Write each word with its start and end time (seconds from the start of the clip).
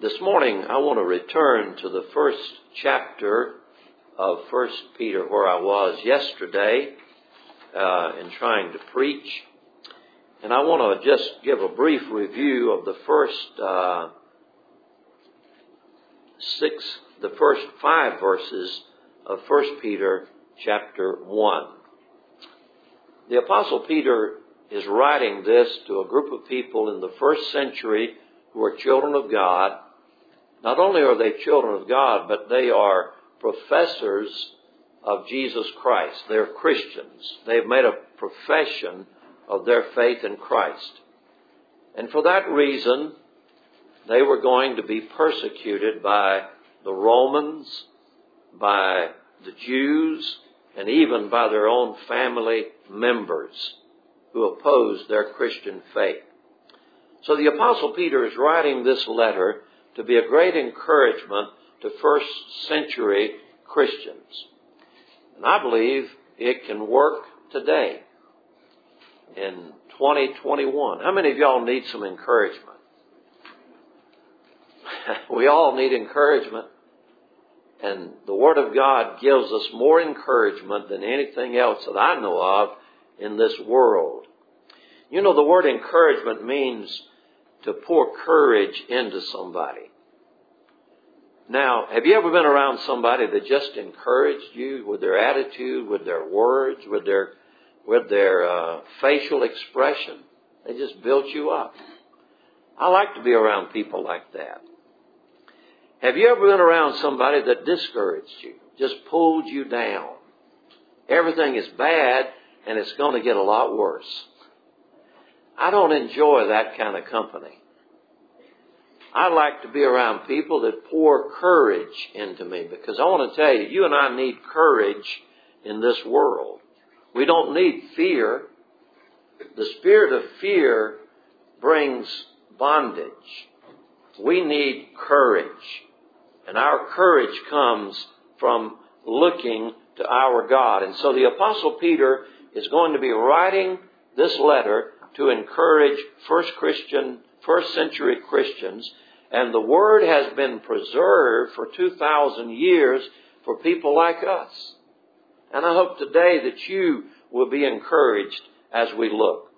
This 0.00 0.14
morning, 0.20 0.62
I 0.70 0.78
want 0.78 1.00
to 1.00 1.02
return 1.02 1.74
to 1.78 1.88
the 1.88 2.06
first 2.14 2.38
chapter 2.80 3.54
of 4.16 4.38
First 4.48 4.76
Peter, 4.96 5.26
where 5.28 5.48
I 5.48 5.60
was 5.60 5.98
yesterday 6.04 6.90
uh, 7.76 8.12
in 8.20 8.30
trying 8.38 8.70
to 8.74 8.78
preach, 8.92 9.26
and 10.44 10.52
I 10.52 10.60
want 10.60 11.02
to 11.02 11.04
just 11.04 11.28
give 11.42 11.58
a 11.60 11.70
brief 11.70 12.02
review 12.12 12.70
of 12.70 12.84
the 12.84 12.94
first 13.08 13.60
uh, 13.60 14.10
six, 16.60 16.74
the 17.20 17.32
first 17.36 17.62
five 17.82 18.20
verses 18.20 18.80
of 19.26 19.40
First 19.48 19.82
Peter 19.82 20.28
chapter 20.64 21.16
one. 21.24 21.70
The 23.28 23.38
Apostle 23.38 23.80
Peter 23.80 24.34
is 24.70 24.86
writing 24.86 25.42
this 25.42 25.66
to 25.88 26.02
a 26.02 26.06
group 26.06 26.32
of 26.32 26.48
people 26.48 26.94
in 26.94 27.00
the 27.00 27.12
first 27.18 27.50
century 27.50 28.14
who 28.52 28.62
are 28.62 28.76
children 28.76 29.14
of 29.16 29.28
God. 29.32 29.72
Not 30.62 30.78
only 30.78 31.02
are 31.02 31.16
they 31.16 31.42
children 31.44 31.80
of 31.80 31.88
God, 31.88 32.28
but 32.28 32.48
they 32.48 32.70
are 32.70 33.10
professors 33.40 34.52
of 35.04 35.28
Jesus 35.28 35.66
Christ. 35.80 36.24
They're 36.28 36.46
Christians. 36.46 37.38
They've 37.46 37.66
made 37.66 37.84
a 37.84 37.98
profession 38.16 39.06
of 39.48 39.64
their 39.64 39.84
faith 39.94 40.24
in 40.24 40.36
Christ. 40.36 41.00
And 41.96 42.10
for 42.10 42.24
that 42.24 42.48
reason, 42.48 43.12
they 44.08 44.22
were 44.22 44.40
going 44.40 44.76
to 44.76 44.82
be 44.82 45.00
persecuted 45.00 46.02
by 46.02 46.46
the 46.84 46.92
Romans, 46.92 47.84
by 48.58 49.10
the 49.44 49.52
Jews, 49.66 50.38
and 50.76 50.88
even 50.88 51.28
by 51.28 51.48
their 51.48 51.68
own 51.68 51.96
family 52.06 52.66
members 52.90 53.74
who 54.32 54.44
opposed 54.44 55.08
their 55.08 55.32
Christian 55.32 55.82
faith. 55.94 56.22
So 57.22 57.36
the 57.36 57.46
Apostle 57.46 57.92
Peter 57.92 58.24
is 58.26 58.36
writing 58.36 58.84
this 58.84 59.06
letter 59.08 59.62
to 59.98 60.04
be 60.04 60.16
a 60.16 60.28
great 60.28 60.56
encouragement 60.56 61.50
to 61.82 61.90
first 62.00 62.26
century 62.68 63.32
Christians. 63.66 64.46
And 65.36 65.44
I 65.44 65.60
believe 65.60 66.08
it 66.38 66.66
can 66.66 66.88
work 66.88 67.24
today 67.50 68.00
in 69.36 69.72
2021. 69.98 71.00
How 71.00 71.12
many 71.12 71.32
of 71.32 71.36
y'all 71.36 71.64
need 71.64 71.84
some 71.86 72.04
encouragement? 72.04 72.78
we 75.36 75.48
all 75.48 75.76
need 75.76 75.92
encouragement. 75.92 76.66
And 77.82 78.10
the 78.26 78.34
Word 78.34 78.58
of 78.58 78.74
God 78.74 79.20
gives 79.20 79.50
us 79.52 79.68
more 79.72 80.00
encouragement 80.00 80.88
than 80.88 81.02
anything 81.02 81.56
else 81.56 81.84
that 81.84 81.98
I 81.98 82.20
know 82.20 82.40
of 82.40 82.70
in 83.18 83.36
this 83.36 83.54
world. 83.66 84.26
You 85.10 85.22
know, 85.22 85.34
the 85.34 85.42
word 85.42 85.64
encouragement 85.64 86.44
means 86.44 87.02
to 87.68 87.74
pour 87.86 88.16
courage 88.24 88.82
into 88.88 89.20
somebody. 89.30 89.90
Now, 91.50 91.84
have 91.90 92.06
you 92.06 92.14
ever 92.14 92.30
been 92.30 92.46
around 92.46 92.80
somebody 92.80 93.26
that 93.26 93.46
just 93.46 93.76
encouraged 93.76 94.54
you 94.54 94.86
with 94.86 95.02
their 95.02 95.18
attitude, 95.18 95.86
with 95.86 96.06
their 96.06 96.26
words, 96.26 96.80
with 96.86 97.04
their 97.04 97.34
with 97.86 98.08
their 98.08 98.48
uh, 98.48 98.80
facial 99.02 99.42
expression? 99.42 100.20
They 100.66 100.78
just 100.78 101.02
built 101.02 101.26
you 101.26 101.50
up. 101.50 101.74
I 102.78 102.88
like 102.88 103.14
to 103.16 103.22
be 103.22 103.32
around 103.32 103.72
people 103.72 104.02
like 104.02 104.32
that. 104.32 104.62
Have 106.00 106.16
you 106.16 106.28
ever 106.28 106.40
been 106.40 106.60
around 106.60 106.98
somebody 107.00 107.42
that 107.42 107.66
discouraged 107.66 108.32
you, 108.40 108.54
just 108.78 108.94
pulled 109.10 109.46
you 109.46 109.64
down? 109.64 110.14
Everything 111.08 111.54
is 111.56 111.66
bad 111.76 112.26
and 112.66 112.78
it's 112.78 112.92
going 112.92 113.14
to 113.14 113.22
get 113.22 113.36
a 113.36 113.42
lot 113.42 113.76
worse. 113.76 114.06
I 115.58 115.70
don't 115.70 115.92
enjoy 115.92 116.48
that 116.48 116.76
kind 116.78 116.96
of 116.96 117.06
company. 117.06 117.58
I 119.14 119.28
like 119.28 119.62
to 119.62 119.68
be 119.68 119.82
around 119.82 120.28
people 120.28 120.60
that 120.62 120.84
pour 120.90 121.32
courage 121.40 122.08
into 122.14 122.44
me 122.44 122.66
because 122.70 122.98
I 123.00 123.04
want 123.04 123.32
to 123.32 123.36
tell 123.36 123.54
you, 123.54 123.68
you 123.68 123.84
and 123.84 123.94
I 123.94 124.14
need 124.14 124.36
courage 124.52 125.22
in 125.64 125.80
this 125.80 125.96
world. 126.06 126.60
We 127.14 127.24
don't 127.24 127.54
need 127.54 127.82
fear. 127.96 128.42
The 129.56 129.66
spirit 129.78 130.12
of 130.12 130.22
fear 130.40 130.98
brings 131.60 132.06
bondage. 132.58 133.10
We 134.22 134.44
need 134.44 134.90
courage. 134.96 135.46
And 136.46 136.56
our 136.56 136.88
courage 136.90 137.36
comes 137.50 138.06
from 138.38 138.78
looking 139.06 139.72
to 139.96 140.06
our 140.06 140.46
God. 140.48 140.82
And 140.82 140.94
so 140.96 141.12
the 141.12 141.24
apostle 141.24 141.78
Peter 141.80 142.26
is 142.54 142.68
going 142.68 142.92
to 142.92 143.00
be 143.00 143.10
writing 143.10 143.78
this 144.16 144.38
letter 144.38 144.92
to 145.16 145.30
encourage 145.30 145.98
first 146.26 146.52
Christian, 146.56 147.18
first 147.44 147.74
century 147.74 148.16
Christians. 148.28 148.88
And 149.30 149.52
the 149.52 149.60
word 149.60 150.04
has 150.04 150.34
been 150.34 150.60
preserved 150.60 151.54
for 151.54 151.68
2,000 151.76 152.50
years 152.50 153.02
for 153.44 153.58
people 153.58 153.94
like 153.94 154.18
us. 154.26 154.74
And 155.52 155.64
I 155.64 155.74
hope 155.74 155.98
today 155.98 156.40
that 156.44 156.68
you 156.68 157.04
will 157.30 157.50
be 157.50 157.64
encouraged 157.64 158.40
as 158.72 158.88
we 158.94 159.10
look. 159.10 159.50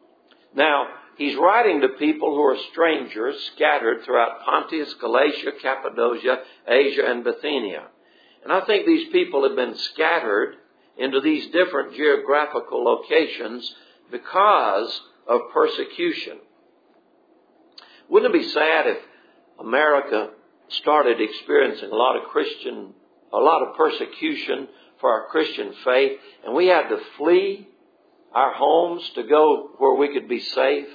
Now, 0.55 0.87
he's 1.17 1.37
writing 1.37 1.81
to 1.81 1.89
people 1.99 2.35
who 2.35 2.43
are 2.43 2.59
strangers 2.73 3.37
scattered 3.55 4.05
throughout 4.05 4.45
Pontus, 4.45 4.93
Galatia, 4.95 5.53
Cappadocia, 5.61 6.39
Asia, 6.67 7.03
and 7.07 7.25
Bithynia. 7.25 7.87
And 8.43 8.53
I 8.53 8.63
think 8.63 8.87
these 8.87 9.11
people 9.13 9.47
have 9.47 9.57
been 9.57 9.77
scattered 9.77 10.57
into 10.97 11.21
these 11.21 11.51
different 11.53 11.95
geographical 11.95 12.83
locations 12.85 13.75
because 14.11 15.01
of 15.31 15.53
persecution. 15.53 16.39
Wouldn't 18.09 18.35
it 18.35 18.39
be 18.39 18.49
sad 18.49 18.87
if 18.89 18.99
America 19.61 20.31
started 20.69 21.21
experiencing 21.21 21.91
a 21.91 21.95
lot 21.95 22.17
of 22.17 22.29
Christian, 22.29 22.93
a 23.33 23.39
lot 23.39 23.63
of 23.63 23.77
persecution 23.77 24.69
for 25.01 25.09
our 25.09 25.29
Christian 25.29 25.73
faith, 25.85 26.19
and 26.45 26.53
we 26.53 26.67
had 26.67 26.89
to 26.89 26.99
flee 27.17 27.69
our 28.35 28.53
homes 28.53 29.09
to 29.15 29.23
go 29.23 29.71
where 29.79 29.95
we 29.95 30.13
could 30.13 30.29
be 30.29 30.41
safe? 30.41 30.89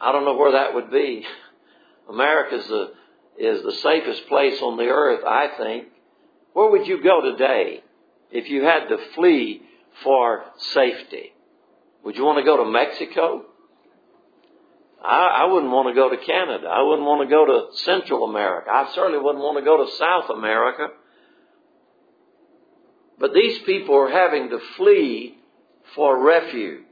I 0.00 0.10
don't 0.10 0.24
know 0.24 0.36
where 0.36 0.52
that 0.52 0.74
would 0.74 0.90
be. 0.90 1.24
America 2.10 2.56
is 2.56 2.66
the, 2.66 2.92
is 3.38 3.62
the 3.62 3.74
safest 3.74 4.26
place 4.28 4.60
on 4.60 4.76
the 4.76 4.88
earth, 4.88 5.24
I 5.24 5.50
think. 5.56 5.88
Where 6.52 6.70
would 6.70 6.88
you 6.88 7.00
go 7.02 7.20
today 7.20 7.84
if 8.32 8.48
you 8.50 8.64
had 8.64 8.88
to 8.88 8.98
flee 9.14 9.62
for 10.02 10.44
safety? 10.72 11.32
Would 12.04 12.16
you 12.16 12.24
want 12.24 12.38
to 12.38 12.44
go 12.44 12.62
to 12.64 12.70
Mexico? 12.70 13.44
I, 15.04 15.42
I 15.42 15.44
wouldn't 15.44 15.72
want 15.72 15.88
to 15.88 15.94
go 15.94 16.10
to 16.10 16.16
Canada. 16.16 16.68
I 16.68 16.82
wouldn't 16.82 17.06
want 17.06 17.28
to 17.28 17.30
go 17.30 17.46
to 17.46 17.76
Central 17.84 18.24
America. 18.28 18.70
I 18.70 18.90
certainly 18.94 19.18
wouldn't 19.22 19.42
want 19.42 19.58
to 19.58 19.64
go 19.64 19.84
to 19.84 19.92
South 19.96 20.30
America. 20.30 20.88
But 23.18 23.34
these 23.34 23.58
people 23.60 23.96
are 23.96 24.10
having 24.10 24.50
to 24.50 24.58
flee 24.76 25.38
for 25.94 26.24
refuge. 26.24 26.84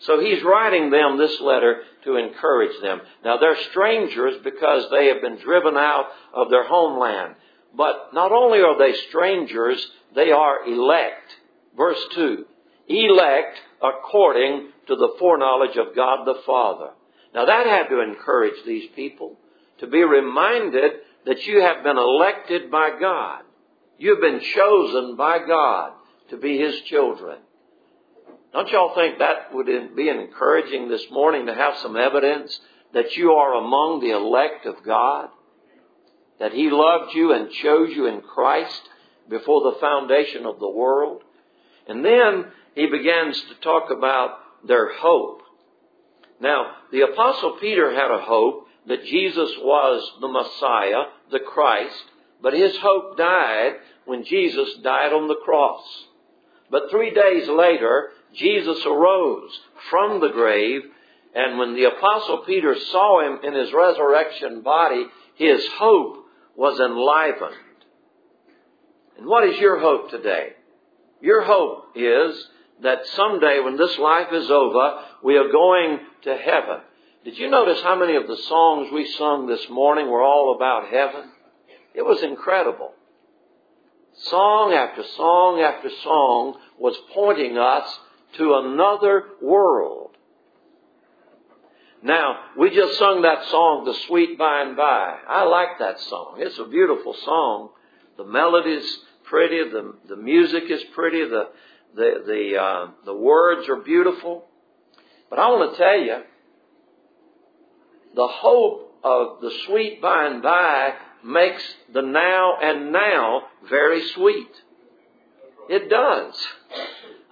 So 0.00 0.20
he's 0.20 0.42
writing 0.42 0.90
them 0.90 1.18
this 1.18 1.38
letter 1.40 1.82
to 2.04 2.16
encourage 2.16 2.80
them. 2.80 3.00
Now 3.24 3.36
they're 3.36 3.60
strangers 3.70 4.36
because 4.42 4.86
they 4.90 5.06
have 5.08 5.20
been 5.20 5.36
driven 5.36 5.76
out 5.76 6.06
of 6.32 6.48
their 6.50 6.66
homeland. 6.66 7.34
But 7.76 8.10
not 8.14 8.32
only 8.32 8.60
are 8.60 8.78
they 8.78 8.94
strangers, 9.08 9.86
they 10.14 10.32
are 10.32 10.66
elect. 10.66 11.36
Verse 11.76 12.00
2. 12.14 12.46
Elect 12.90 13.56
according 13.80 14.70
to 14.88 14.96
the 14.96 15.14
foreknowledge 15.18 15.76
of 15.76 15.94
God 15.94 16.24
the 16.24 16.42
Father. 16.44 16.90
Now 17.32 17.46
that 17.46 17.66
had 17.66 17.88
to 17.88 18.00
encourage 18.00 18.64
these 18.66 18.90
people 18.96 19.36
to 19.78 19.86
be 19.86 20.02
reminded 20.02 20.92
that 21.24 21.46
you 21.46 21.60
have 21.60 21.84
been 21.84 21.96
elected 21.96 22.70
by 22.70 22.90
God. 22.98 23.42
You've 23.98 24.20
been 24.20 24.40
chosen 24.40 25.16
by 25.16 25.38
God 25.46 25.92
to 26.30 26.36
be 26.36 26.58
His 26.58 26.80
children. 26.82 27.38
Don't 28.52 28.68
y'all 28.70 28.94
think 28.94 29.18
that 29.18 29.54
would 29.54 29.66
be 29.94 30.08
encouraging 30.08 30.88
this 30.88 31.04
morning 31.10 31.46
to 31.46 31.54
have 31.54 31.76
some 31.76 31.96
evidence 31.96 32.58
that 32.92 33.16
you 33.16 33.32
are 33.32 33.54
among 33.54 34.00
the 34.00 34.10
elect 34.10 34.66
of 34.66 34.82
God? 34.84 35.28
That 36.40 36.52
He 36.52 36.70
loved 36.70 37.14
you 37.14 37.32
and 37.32 37.52
chose 37.52 37.90
you 37.90 38.06
in 38.06 38.22
Christ 38.22 38.82
before 39.28 39.70
the 39.70 39.78
foundation 39.78 40.46
of 40.46 40.58
the 40.58 40.70
world? 40.70 41.22
And 41.86 42.04
then 42.04 42.46
he 42.74 42.86
begins 42.86 43.40
to 43.40 43.54
talk 43.62 43.90
about 43.90 44.38
their 44.66 44.94
hope. 44.98 45.42
Now, 46.40 46.72
the 46.92 47.02
apostle 47.02 47.58
Peter 47.60 47.92
had 47.92 48.10
a 48.10 48.22
hope 48.22 48.66
that 48.86 49.04
Jesus 49.04 49.50
was 49.58 50.12
the 50.20 50.28
Messiah, 50.28 51.04
the 51.30 51.40
Christ, 51.40 52.04
but 52.42 52.54
his 52.54 52.76
hope 52.78 53.16
died 53.16 53.74
when 54.06 54.24
Jesus 54.24 54.68
died 54.82 55.12
on 55.12 55.28
the 55.28 55.40
cross. 55.44 55.84
But 56.70 56.90
three 56.90 57.12
days 57.12 57.48
later, 57.48 58.10
Jesus 58.34 58.78
arose 58.86 59.50
from 59.90 60.20
the 60.20 60.30
grave, 60.30 60.82
and 61.34 61.58
when 61.58 61.74
the 61.74 61.84
apostle 61.84 62.44
Peter 62.46 62.76
saw 62.90 63.20
him 63.26 63.40
in 63.44 63.54
his 63.54 63.72
resurrection 63.72 64.62
body, 64.62 65.04
his 65.36 65.66
hope 65.74 66.24
was 66.56 66.80
enlivened. 66.80 67.56
And 69.18 69.26
what 69.26 69.46
is 69.46 69.58
your 69.58 69.78
hope 69.78 70.10
today? 70.10 70.50
Your 71.20 71.42
hope 71.42 71.92
is 71.94 72.48
that 72.82 73.06
someday 73.14 73.60
when 73.60 73.76
this 73.76 73.98
life 73.98 74.32
is 74.32 74.50
over, 74.50 75.02
we 75.22 75.36
are 75.36 75.50
going 75.50 76.00
to 76.22 76.36
heaven. 76.36 76.80
Did 77.24 77.38
you 77.38 77.50
notice 77.50 77.80
how 77.82 77.98
many 77.98 78.16
of 78.16 78.26
the 78.26 78.36
songs 78.36 78.88
we 78.92 79.06
sung 79.12 79.46
this 79.46 79.68
morning 79.68 80.10
were 80.10 80.22
all 80.22 80.54
about 80.56 80.88
heaven? 80.88 81.30
It 81.94 82.02
was 82.02 82.22
incredible. 82.22 82.92
Song 84.14 84.72
after 84.72 85.02
song 85.16 85.60
after 85.60 85.90
song 86.02 86.58
was 86.78 86.96
pointing 87.14 87.58
us 87.58 87.86
to 88.38 88.54
another 88.54 89.24
world. 89.42 90.16
Now, 92.02 92.36
we 92.56 92.70
just 92.70 92.98
sung 92.98 93.22
that 93.22 93.44
song, 93.50 93.84
The 93.84 93.94
Sweet 94.06 94.38
By 94.38 94.62
and 94.62 94.76
By. 94.76 95.18
I 95.28 95.44
like 95.44 95.78
that 95.80 96.00
song. 96.00 96.36
It's 96.38 96.58
a 96.58 96.64
beautiful 96.64 97.14
song. 97.24 97.70
The 98.16 98.24
melody's 98.24 98.98
pretty, 99.24 99.68
the, 99.70 99.94
the 100.08 100.16
music 100.16 100.64
is 100.70 100.82
pretty, 100.94 101.24
the, 101.28 101.48
the, 101.94 102.22
the, 102.26 102.60
uh, 102.60 102.90
the 103.04 103.14
words 103.14 103.68
are 103.68 103.76
beautiful. 103.76 104.44
But 105.28 105.38
I 105.38 105.48
want 105.48 105.72
to 105.72 105.78
tell 105.78 105.98
you, 105.98 106.16
the 108.14 108.26
hope 108.26 108.94
of 109.04 109.40
the 109.40 109.52
sweet 109.66 110.02
by 110.02 110.26
and 110.26 110.42
by 110.42 110.94
makes 111.24 111.62
the 111.92 112.02
now 112.02 112.54
and 112.60 112.92
now 112.92 113.42
very 113.68 114.08
sweet. 114.08 114.50
It 115.68 115.88
does. 115.88 116.34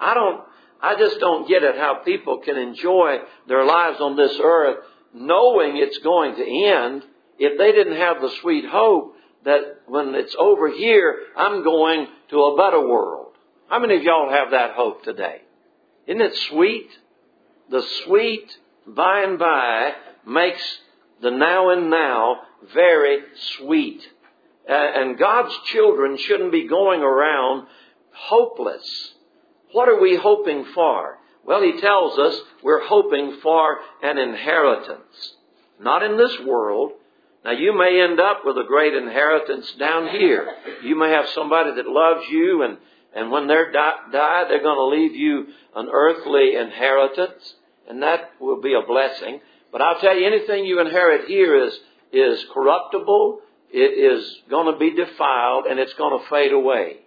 I 0.01 0.15
don't, 0.15 0.43
I 0.81 0.97
just 0.97 1.19
don't 1.19 1.49
get 1.49 1.65
it 1.65 1.77
how 1.77 2.03
people 2.05 2.39
can 2.39 2.57
enjoy 2.57 3.19
their 3.49 3.65
lives 3.65 4.01
on 4.01 4.17
this 4.17 4.39
earth 4.41 4.85
knowing 5.13 5.77
it's 5.77 5.99
going 5.99 6.37
to 6.37 6.67
end 6.67 7.03
if 7.39 7.59
they 7.59 7.73
didn't 7.73 7.97
have 7.97 8.21
the 8.21 8.31
sweet 8.41 8.65
hope 8.67 9.15
that 9.45 9.83
when 9.87 10.15
it's 10.15 10.37
over 10.39 10.71
here, 10.71 11.21
I'm 11.37 11.63
going 11.65 12.07
to 12.31 12.43
a 12.43 12.57
better 12.57 12.81
world. 12.81 13.28
How 13.69 13.79
many 13.79 13.97
of 13.97 14.03
y'all 14.03 14.31
have 14.31 14.53
that 14.53 14.73
hope 14.73 15.05
today? 15.05 15.43
Isn't 16.07 16.23
it 16.23 16.35
sweet? 16.49 16.89
The 17.71 17.83
sweet 18.05 18.51
by 18.87 19.25
and 19.25 19.39
by 19.39 19.93
makes 20.27 20.63
the 21.21 21.31
now 21.31 21.69
and 21.69 21.91
now 21.91 22.39
very 22.73 23.19
sweet. 23.59 24.01
And 24.67 25.19
God's 25.19 25.55
children 25.67 26.17
shouldn't 26.17 26.51
be 26.51 26.67
going 26.67 27.03
around 27.03 27.67
hopeless. 28.13 29.13
What 29.73 29.91
are 29.91 30.01
we 30.01 30.17
hoping 30.17 30.65
for? 30.75 31.19
Well, 31.45 31.63
he 31.63 31.79
tells 31.79 32.19
us 32.19 32.41
we're 32.63 32.87
hoping 32.87 33.39
for 33.43 33.81
an 34.03 34.17
inheritance. 34.17 35.35
Not 35.79 36.03
in 36.03 36.17
this 36.17 36.39
world. 36.47 36.93
Now 37.45 37.53
you 37.53 37.77
may 37.77 38.01
end 38.01 38.19
up 38.19 38.43
with 38.47 38.57
a 38.57 38.65
great 38.67 38.95
inheritance 38.95 39.71
down 39.79 40.09
here. 40.09 40.55
You 40.83 40.97
may 40.99 41.11
have 41.11 41.29
somebody 41.35 41.75
that 41.75 41.87
loves 41.87 42.27
you 42.31 42.63
and, 42.63 42.79
and 43.15 43.31
when 43.31 43.47
die, 43.47 43.93
die 44.13 44.45
they're 44.49 44.63
going 44.63 44.77
to 44.77 45.03
leave 45.03 45.15
you 45.15 45.47
an 45.75 45.89
earthly 45.93 46.55
inheritance 46.57 47.55
and 47.89 48.03
that 48.03 48.33
will 48.39 48.61
be 48.61 48.75
a 48.75 48.87
blessing. 48.87 49.41
But 49.73 49.81
I'll 49.81 49.99
tell 50.01 50.17
you, 50.17 50.27
anything 50.27 50.65
you 50.65 50.81
inherit 50.81 51.27
here 51.27 51.65
is, 51.65 51.79
is 52.13 52.45
corruptible, 52.53 53.41
it 53.71 53.77
is 53.77 54.43
going 54.49 54.73
to 54.73 54.79
be 54.79 54.95
defiled, 54.95 55.67
and 55.67 55.79
it's 55.79 55.95
going 55.95 56.19
to 56.19 56.29
fade 56.29 56.53
away. 56.53 56.99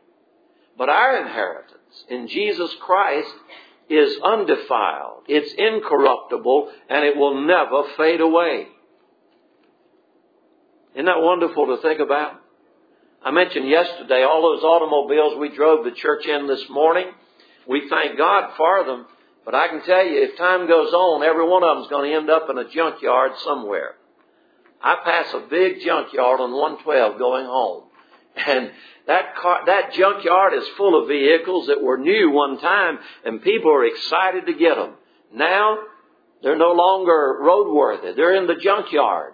But 0.78 0.90
our 0.90 1.22
inheritance 1.22 2.06
in 2.10 2.28
Jesus 2.28 2.74
Christ 2.82 3.34
is 3.90 4.16
undefiled, 4.24 5.24
it's 5.28 5.54
incorruptible, 5.54 6.72
and 6.90 7.06
it 7.06 7.16
will 7.16 7.46
never 7.46 7.84
fade 7.98 8.22
away. 8.22 8.68
Isn't 10.94 11.06
that 11.06 11.22
wonderful 11.22 11.76
to 11.76 11.82
think 11.82 12.00
about? 12.00 12.41
I 13.24 13.30
mentioned 13.30 13.70
yesterday 13.70 14.24
all 14.24 14.42
those 14.42 14.64
automobiles 14.64 15.38
we 15.38 15.56
drove 15.56 15.86
the 15.86 15.92
church 15.92 16.26
in 16.26 16.48
this 16.48 16.68
morning. 16.70 17.06
We 17.68 17.88
thank 17.88 18.18
God 18.18 18.54
for 18.58 18.84
them, 18.84 19.06
but 19.46 19.54
I 19.54 19.68
can 19.68 19.84
tell 19.84 20.04
you, 20.04 20.24
if 20.24 20.38
time 20.38 20.68
goes 20.68 20.92
on, 20.92 21.24
every 21.24 21.48
one 21.48 21.64
of 21.64 21.78
them 21.78 21.84
is 21.84 21.90
going 21.90 22.10
to 22.10 22.18
end 22.18 22.30
up 22.32 22.50
in 22.50 22.58
a 22.58 22.68
junkyard 22.68 23.34
somewhere. 23.44 23.94
I 24.82 24.98
pass 25.06 25.34
a 25.36 25.48
big 25.48 25.82
junkyard 25.82 26.40
on 26.40 26.52
112 26.52 27.20
going 27.20 27.46
home. 27.46 27.84
And 28.36 28.72
that 29.06 29.36
car, 29.36 29.62
that 29.68 29.94
junkyard 29.94 30.54
is 30.56 30.68
full 30.78 31.00
of 31.00 31.08
vehicles 31.08 31.68
that 31.68 31.84
were 31.84 31.98
new 31.98 32.32
one 32.32 32.60
time 32.60 32.98
and 33.24 33.42
people 33.42 33.72
are 33.72 33.86
excited 33.86 34.48
to 34.48 34.54
get 34.54 34.76
them. 34.76 34.94
Now, 35.34 35.78
they're 36.42 36.58
no 36.58 36.72
longer 36.72 37.40
roadworthy. 37.42 38.16
They're 38.16 38.36
in 38.36 38.48
the 38.48 38.56
junkyard. 38.56 39.34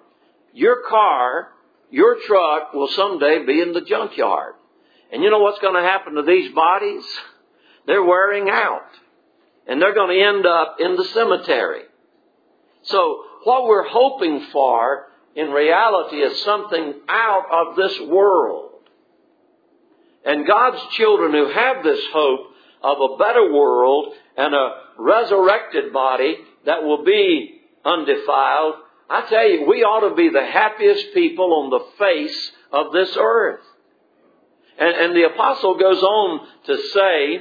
Your 0.54 0.82
car, 0.90 1.50
your 1.90 2.18
truck 2.26 2.74
will 2.74 2.90
someday 2.90 3.46
be 3.46 3.62
in 3.62 3.74
the 3.74 3.82
junkyard. 3.82 4.54
And 5.12 5.24
you 5.24 5.30
know 5.30 5.40
what's 5.40 5.60
going 5.60 5.76
to 5.76 5.88
happen 5.88 6.16
to 6.16 6.24
these 6.24 6.54
bodies? 6.54 7.04
They're 7.86 8.04
wearing 8.04 8.50
out. 8.50 8.90
And 9.68 9.82
they're 9.82 9.94
going 9.94 10.18
to 10.18 10.24
end 10.24 10.46
up 10.46 10.78
in 10.80 10.96
the 10.96 11.06
cemetery. 11.06 11.84
So 12.84 13.24
what 13.44 13.66
we're 13.66 13.88
hoping 13.88 14.48
for 14.52 15.08
in 15.36 15.52
reality 15.52 16.18
is 16.18 16.42
something 16.44 16.94
out 17.08 17.46
of 17.52 17.76
this 17.76 18.00
world. 18.08 18.72
And 20.26 20.48
God's 20.48 20.82
children 20.96 21.32
who 21.32 21.50
have 21.50 21.84
this 21.84 22.04
hope 22.12 22.48
of 22.84 22.98
a 23.00 23.18
better 23.18 23.54
world 23.54 24.14
and 24.36 24.54
a 24.54 24.70
resurrected 24.98 25.94
body 25.94 26.38
that 26.66 26.84
will 26.84 27.04
be 27.04 27.62
undefiled, 27.86 28.76
I 29.10 29.26
tell 29.30 29.50
you, 29.50 29.66
we 29.68 29.84
ought 29.84 30.08
to 30.10 30.16
be 30.16 30.30
the 30.30 30.46
happiest 30.46 31.14
people 31.14 31.54
on 31.54 31.70
the 31.70 31.86
face 31.98 32.52
of 32.72 32.92
this 32.92 33.16
earth. 33.20 33.62
And, 34.78 34.96
and 34.96 35.16
the 35.16 35.26
apostle 35.34 35.78
goes 35.78 36.02
on 36.04 36.48
to 36.66 36.78
say, 36.94 37.40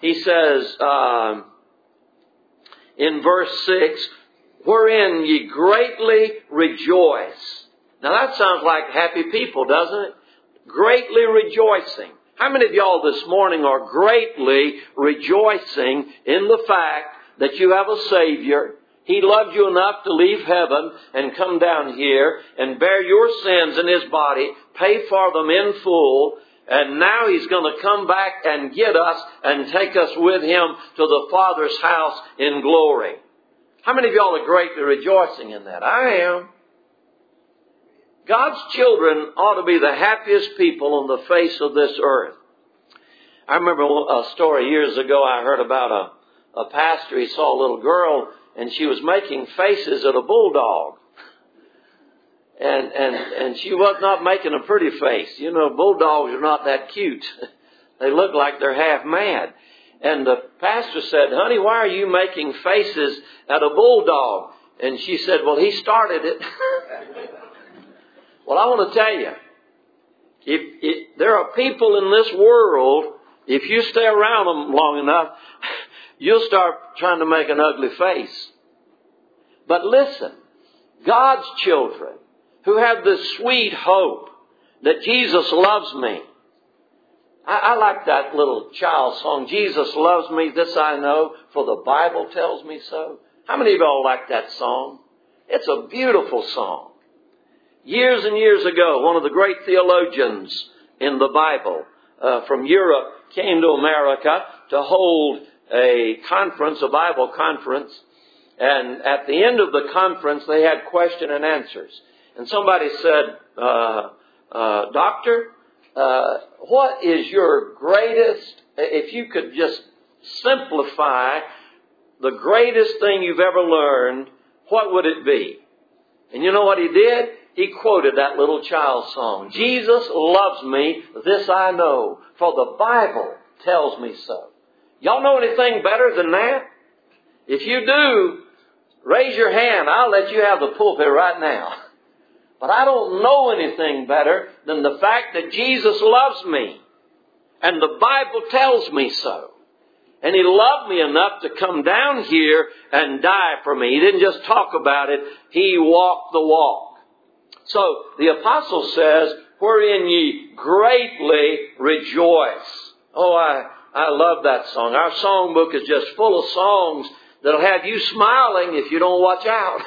he 0.00 0.14
says 0.14 0.76
uh, 0.80 1.42
in 2.96 3.22
verse 3.22 3.50
6, 3.66 4.08
wherein 4.64 5.24
ye 5.24 5.48
greatly 5.48 6.32
rejoice. 6.50 7.66
Now 8.02 8.26
that 8.26 8.36
sounds 8.36 8.62
like 8.64 8.90
happy 8.92 9.24
people, 9.30 9.66
doesn't 9.66 10.00
it? 10.00 10.14
Greatly 10.66 11.24
rejoicing. 11.26 12.12
How 12.36 12.50
many 12.50 12.66
of 12.66 12.72
y'all 12.72 13.02
this 13.02 13.22
morning 13.26 13.64
are 13.64 13.90
greatly 13.90 14.76
rejoicing 14.96 16.10
in 16.26 16.48
the 16.48 16.64
fact 16.66 17.16
that 17.38 17.56
you 17.56 17.72
have 17.72 17.88
a 17.88 18.00
Savior? 18.08 18.76
He 19.04 19.20
loved 19.20 19.54
you 19.54 19.68
enough 19.68 20.04
to 20.04 20.12
leave 20.12 20.44
heaven 20.46 20.92
and 21.14 21.36
come 21.36 21.58
down 21.58 21.96
here 21.96 22.40
and 22.58 22.78
bear 22.78 23.02
your 23.02 23.28
sins 23.42 23.78
in 23.78 23.88
His 23.88 24.10
body, 24.10 24.50
pay 24.74 25.06
for 25.08 25.32
them 25.32 25.50
in 25.50 25.74
full, 25.82 26.38
and 26.68 27.00
now 27.00 27.26
He's 27.28 27.46
going 27.48 27.72
to 27.74 27.82
come 27.82 28.06
back 28.06 28.32
and 28.44 28.74
get 28.74 28.94
us 28.94 29.20
and 29.42 29.72
take 29.72 29.96
us 29.96 30.10
with 30.16 30.42
Him 30.42 30.68
to 30.96 31.06
the 31.06 31.28
Father's 31.30 31.76
house 31.82 32.18
in 32.38 32.60
glory. 32.62 33.14
How 33.82 33.94
many 33.94 34.08
of 34.08 34.14
y'all 34.14 34.36
are 34.36 34.46
greatly 34.46 34.82
rejoicing 34.82 35.50
in 35.50 35.64
that? 35.64 35.82
I 35.82 36.22
am. 36.22 36.48
God's 38.28 38.72
children 38.74 39.32
ought 39.36 39.60
to 39.60 39.66
be 39.66 39.78
the 39.78 39.96
happiest 39.96 40.56
people 40.56 40.94
on 40.94 41.08
the 41.08 41.26
face 41.26 41.60
of 41.60 41.74
this 41.74 41.98
earth. 42.00 42.36
I 43.48 43.56
remember 43.56 43.82
a 43.82 44.30
story 44.34 44.70
years 44.70 44.96
ago 44.96 45.24
I 45.24 45.42
heard 45.42 45.58
about 45.58 45.90
a, 45.90 46.60
a 46.60 46.70
pastor. 46.70 47.18
He 47.18 47.26
saw 47.26 47.58
a 47.58 47.60
little 47.60 47.82
girl 47.82 48.28
and 48.56 48.72
she 48.72 48.86
was 48.86 49.00
making 49.02 49.46
faces 49.56 50.04
at 50.04 50.14
a 50.14 50.22
bulldog. 50.22 50.94
And, 52.60 52.92
and, 52.92 53.14
and 53.14 53.58
she 53.58 53.74
was 53.74 53.96
not 54.00 54.22
making 54.22 54.54
a 54.54 54.64
pretty 54.64 54.96
face. 54.98 55.38
You 55.38 55.52
know, 55.52 55.70
bulldogs 55.70 56.32
are 56.32 56.40
not 56.40 56.64
that 56.66 56.90
cute. 56.90 57.24
they 58.00 58.10
look 58.10 58.34
like 58.34 58.60
they're 58.60 58.74
half 58.74 59.04
mad. 59.04 59.54
And 60.00 60.26
the 60.26 60.36
pastor 60.60 61.00
said, 61.00 61.28
honey, 61.30 61.58
why 61.58 61.78
are 61.78 61.86
you 61.88 62.10
making 62.10 62.52
faces 62.64 63.18
at 63.48 63.62
a 63.62 63.70
bulldog? 63.74 64.52
And 64.82 64.98
she 65.00 65.18
said, 65.18 65.40
well, 65.44 65.58
he 65.58 65.72
started 65.72 66.24
it. 66.24 66.42
Well, 68.46 68.58
I 68.58 68.66
want 68.66 68.92
to 68.92 68.98
tell 68.98 69.14
you, 69.14 69.30
if, 70.44 70.60
if 70.82 71.18
there 71.18 71.36
are 71.38 71.52
people 71.52 71.96
in 71.96 72.10
this 72.10 72.34
world, 72.34 73.14
if 73.46 73.68
you 73.68 73.82
stay 73.82 74.04
around 74.04 74.46
them 74.46 74.74
long 74.74 74.98
enough, 74.98 75.28
you'll 76.22 76.46
start 76.46 76.76
trying 76.98 77.18
to 77.18 77.26
make 77.26 77.48
an 77.48 77.58
ugly 77.58 77.88
face. 77.98 78.50
But 79.66 79.84
listen, 79.84 80.30
God's 81.04 81.46
children 81.58 82.12
who 82.64 82.78
have 82.78 83.02
the 83.02 83.18
sweet 83.38 83.74
hope 83.74 84.28
that 84.84 85.02
Jesus 85.02 85.50
loves 85.50 85.92
me. 85.94 86.22
I, 87.44 87.58
I 87.58 87.74
like 87.74 88.06
that 88.06 88.36
little 88.36 88.70
child 88.72 89.18
song, 89.18 89.48
Jesus 89.48 89.92
loves 89.96 90.30
me, 90.30 90.52
this 90.54 90.76
I 90.76 90.96
know, 91.00 91.34
for 91.52 91.64
the 91.66 91.82
Bible 91.84 92.28
tells 92.32 92.64
me 92.64 92.80
so. 92.88 93.18
How 93.46 93.56
many 93.56 93.74
of 93.74 93.80
y'all 93.80 94.04
like 94.04 94.28
that 94.28 94.52
song? 94.52 95.00
It's 95.48 95.66
a 95.66 95.88
beautiful 95.88 96.44
song. 96.54 96.92
Years 97.84 98.24
and 98.24 98.38
years 98.38 98.64
ago, 98.64 99.04
one 99.04 99.16
of 99.16 99.24
the 99.24 99.30
great 99.30 99.56
theologians 99.66 100.68
in 101.00 101.18
the 101.18 101.30
Bible 101.34 101.82
uh, 102.22 102.46
from 102.46 102.64
Europe 102.64 103.08
came 103.34 103.60
to 103.60 103.68
America 103.70 104.44
to 104.70 104.82
hold 104.82 105.48
a 105.72 106.16
conference, 106.28 106.80
a 106.82 106.88
Bible 106.88 107.32
conference, 107.36 107.92
and 108.58 109.02
at 109.02 109.26
the 109.26 109.42
end 109.42 109.60
of 109.60 109.72
the 109.72 109.88
conference, 109.92 110.44
they 110.46 110.62
had 110.62 110.86
question 110.90 111.30
and 111.30 111.44
answers. 111.44 111.92
And 112.36 112.48
somebody 112.48 112.88
said, 113.00 113.24
uh, 113.58 114.10
uh, 114.52 114.90
Doctor, 114.92 115.52
uh, 115.96 116.38
what 116.60 117.04
is 117.04 117.26
your 117.28 117.74
greatest, 117.74 118.62
if 118.76 119.12
you 119.12 119.26
could 119.26 119.54
just 119.54 119.82
simplify 120.42 121.40
the 122.20 122.30
greatest 122.30 123.00
thing 123.00 123.22
you've 123.22 123.40
ever 123.40 123.60
learned 123.60 124.28
what 124.68 124.92
would 124.92 125.06
it 125.06 125.24
be? 125.24 125.58
And 126.32 126.42
you 126.42 126.52
know 126.52 126.64
what 126.64 126.78
he 126.78 126.88
did? 126.88 127.28
He 127.54 127.74
quoted 127.80 128.16
that 128.16 128.38
little 128.38 128.62
child 128.62 129.12
song. 129.12 129.50
Jesus 129.52 130.08
loves 130.10 130.62
me, 130.64 131.02
this 131.24 131.48
I 131.50 131.72
know, 131.72 132.20
for 132.38 132.52
the 132.52 132.76
Bible 132.78 133.34
tells 133.64 134.00
me 134.00 134.14
so. 134.26 134.51
Y'all 135.02 135.22
know 135.22 135.38
anything 135.38 135.82
better 135.82 136.14
than 136.16 136.30
that? 136.30 136.62
If 137.48 137.66
you 137.66 137.84
do, 137.84 138.38
raise 139.04 139.36
your 139.36 139.50
hand. 139.50 139.90
I'll 139.90 140.10
let 140.10 140.30
you 140.30 140.40
have 140.42 140.60
the 140.60 140.74
pulpit 140.78 141.08
right 141.10 141.40
now. 141.40 141.74
But 142.60 142.70
I 142.70 142.84
don't 142.84 143.20
know 143.20 143.50
anything 143.50 144.06
better 144.06 144.50
than 144.64 144.84
the 144.84 144.98
fact 145.00 145.34
that 145.34 145.50
Jesus 145.50 145.96
loves 146.00 146.44
me. 146.46 146.80
And 147.60 147.82
the 147.82 147.98
Bible 148.00 148.42
tells 148.52 148.92
me 148.92 149.10
so. 149.10 149.50
And 150.22 150.36
He 150.36 150.42
loved 150.44 150.88
me 150.88 151.00
enough 151.00 151.42
to 151.42 151.50
come 151.58 151.82
down 151.82 152.22
here 152.22 152.68
and 152.92 153.20
die 153.20 153.54
for 153.64 153.74
me. 153.74 153.94
He 153.94 153.98
didn't 153.98 154.20
just 154.20 154.44
talk 154.44 154.68
about 154.80 155.10
it, 155.10 155.18
He 155.50 155.78
walked 155.78 156.32
the 156.32 156.40
walk. 156.40 156.98
So 157.64 158.04
the 158.18 158.28
apostle 158.28 158.84
says, 158.94 159.32
wherein 159.58 160.06
ye 160.08 160.52
greatly 160.54 161.58
rejoice. 161.80 162.92
Oh, 163.14 163.34
I, 163.34 163.68
I 163.94 164.10
love 164.10 164.44
that 164.44 164.68
song. 164.68 164.94
Our 164.94 165.10
songbook 165.10 165.74
is 165.74 165.86
just 165.86 166.16
full 166.16 166.42
of 166.42 166.48
songs 166.50 167.08
that'll 167.42 167.60
have 167.60 167.84
you 167.84 167.98
smiling 167.98 168.76
if 168.76 168.90
you 168.90 168.98
don't 168.98 169.20
watch 169.20 169.46
out. 169.46 169.80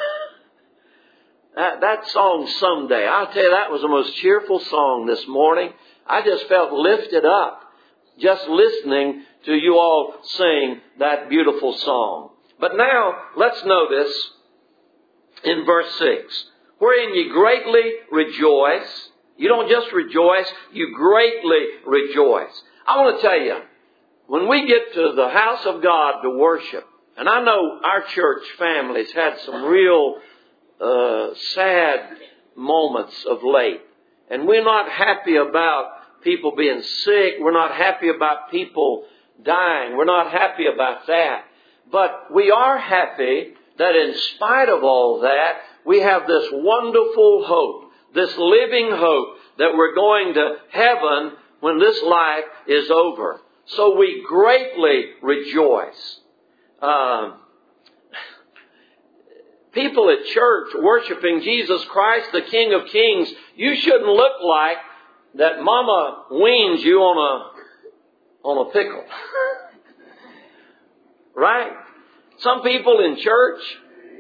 that, 1.56 1.82
that 1.82 2.08
song 2.10 2.48
someday, 2.60 3.08
I'll 3.08 3.32
tell 3.32 3.44
you, 3.44 3.52
that 3.52 3.72
was 3.72 3.82
the 3.82 3.88
most 3.88 4.16
cheerful 4.18 4.60
song 4.60 5.06
this 5.08 5.26
morning. 5.28 5.72
I 6.06 6.22
just 6.22 6.48
felt 6.48 6.72
lifted 6.72 7.26
up 7.26 7.62
just 8.20 8.48
listening 8.48 9.24
to 9.46 9.54
you 9.54 9.78
all 9.78 10.14
sing 10.24 10.82
that 11.00 11.30
beautiful 11.30 11.74
song. 11.80 12.32
But 12.60 12.78
now, 12.78 13.14
let's 13.36 13.64
notice 13.66 14.14
in 15.44 15.66
verse 15.66 15.94
6, 16.00 16.46
wherein 16.80 17.14
ye 17.14 17.30
greatly 17.30 17.92
rejoice. 18.12 19.10
You 19.38 19.50
don't 19.50 19.70
just 19.70 19.92
rejoice, 19.92 20.48
you 20.72 20.96
greatly 20.96 21.66
rejoice. 21.86 22.62
I 22.88 22.98
want 22.98 23.20
to 23.20 23.28
tell 23.28 23.40
you, 23.40 23.58
when 24.28 24.48
we 24.48 24.68
get 24.68 24.94
to 24.94 25.14
the 25.16 25.30
house 25.30 25.66
of 25.66 25.84
God 25.84 26.22
to 26.22 26.30
worship, 26.32 26.86
and 27.18 27.30
I 27.30 27.44
know 27.44 27.80
our 27.84 28.04
church 28.04 28.44
families 28.58 29.12
had 29.14 29.40
some 29.46 29.64
real 29.66 30.16
uh, 30.82 31.28
sad 31.54 32.18
moments 32.56 33.26
of 33.30 33.44
late, 33.44 33.82
and 34.30 34.48
we're 34.48 34.64
not 34.64 34.90
happy 34.90 35.36
about 35.36 36.24
people 36.24 36.54
being 36.58 36.82
sick. 36.82 37.36
We're 37.40 37.54
not 37.54 37.72
happy 37.72 38.10
about 38.10 38.50
people 38.50 39.06
dying. 39.44 39.96
We're 39.96 40.06
not 40.06 40.32
happy 40.32 40.66
about 40.74 41.08
that. 41.08 41.46
But 41.92 42.34
we 42.34 42.52
are 42.52 42.80
happy 42.80 43.54
that 43.78 43.96
in 43.96 44.16
spite 44.36 44.70
of 44.70 44.84
all 44.84 45.22
that, 45.22 45.58
we 45.86 46.02
have 46.02 46.26
this 46.26 46.48
wonderful 46.52 47.46
hope, 47.46 47.92
this 48.14 48.36
living 48.38 48.90
hope 48.92 49.38
that 49.60 49.76
we're 49.78 49.94
going 49.94 50.34
to 50.34 50.56
heaven 50.72 51.34
when 51.60 51.80
this 51.80 52.02
life 52.04 52.46
is 52.68 52.90
over. 52.90 53.40
So 53.68 53.98
we 53.98 54.24
greatly 54.28 55.12
rejoice. 55.22 56.20
Um, 56.82 57.36
people 59.72 60.10
at 60.10 60.26
church 60.28 60.70
worshiping 60.80 61.42
Jesus 61.42 61.84
Christ, 61.86 62.32
the 62.32 62.44
King 62.44 62.74
of 62.74 62.88
Kings, 62.88 63.32
you 63.56 63.76
shouldn't 63.76 64.06
look 64.06 64.42
like 64.44 64.78
that 65.36 65.62
mama 65.62 66.26
weans 66.32 66.84
you 66.84 67.00
on 67.00 67.18
a, 67.18 68.48
on 68.48 68.68
a 68.68 68.72
pickle. 68.72 69.06
right? 71.36 71.72
Some 72.40 72.62
people 72.62 73.04
in 73.04 73.18
church, 73.18 73.62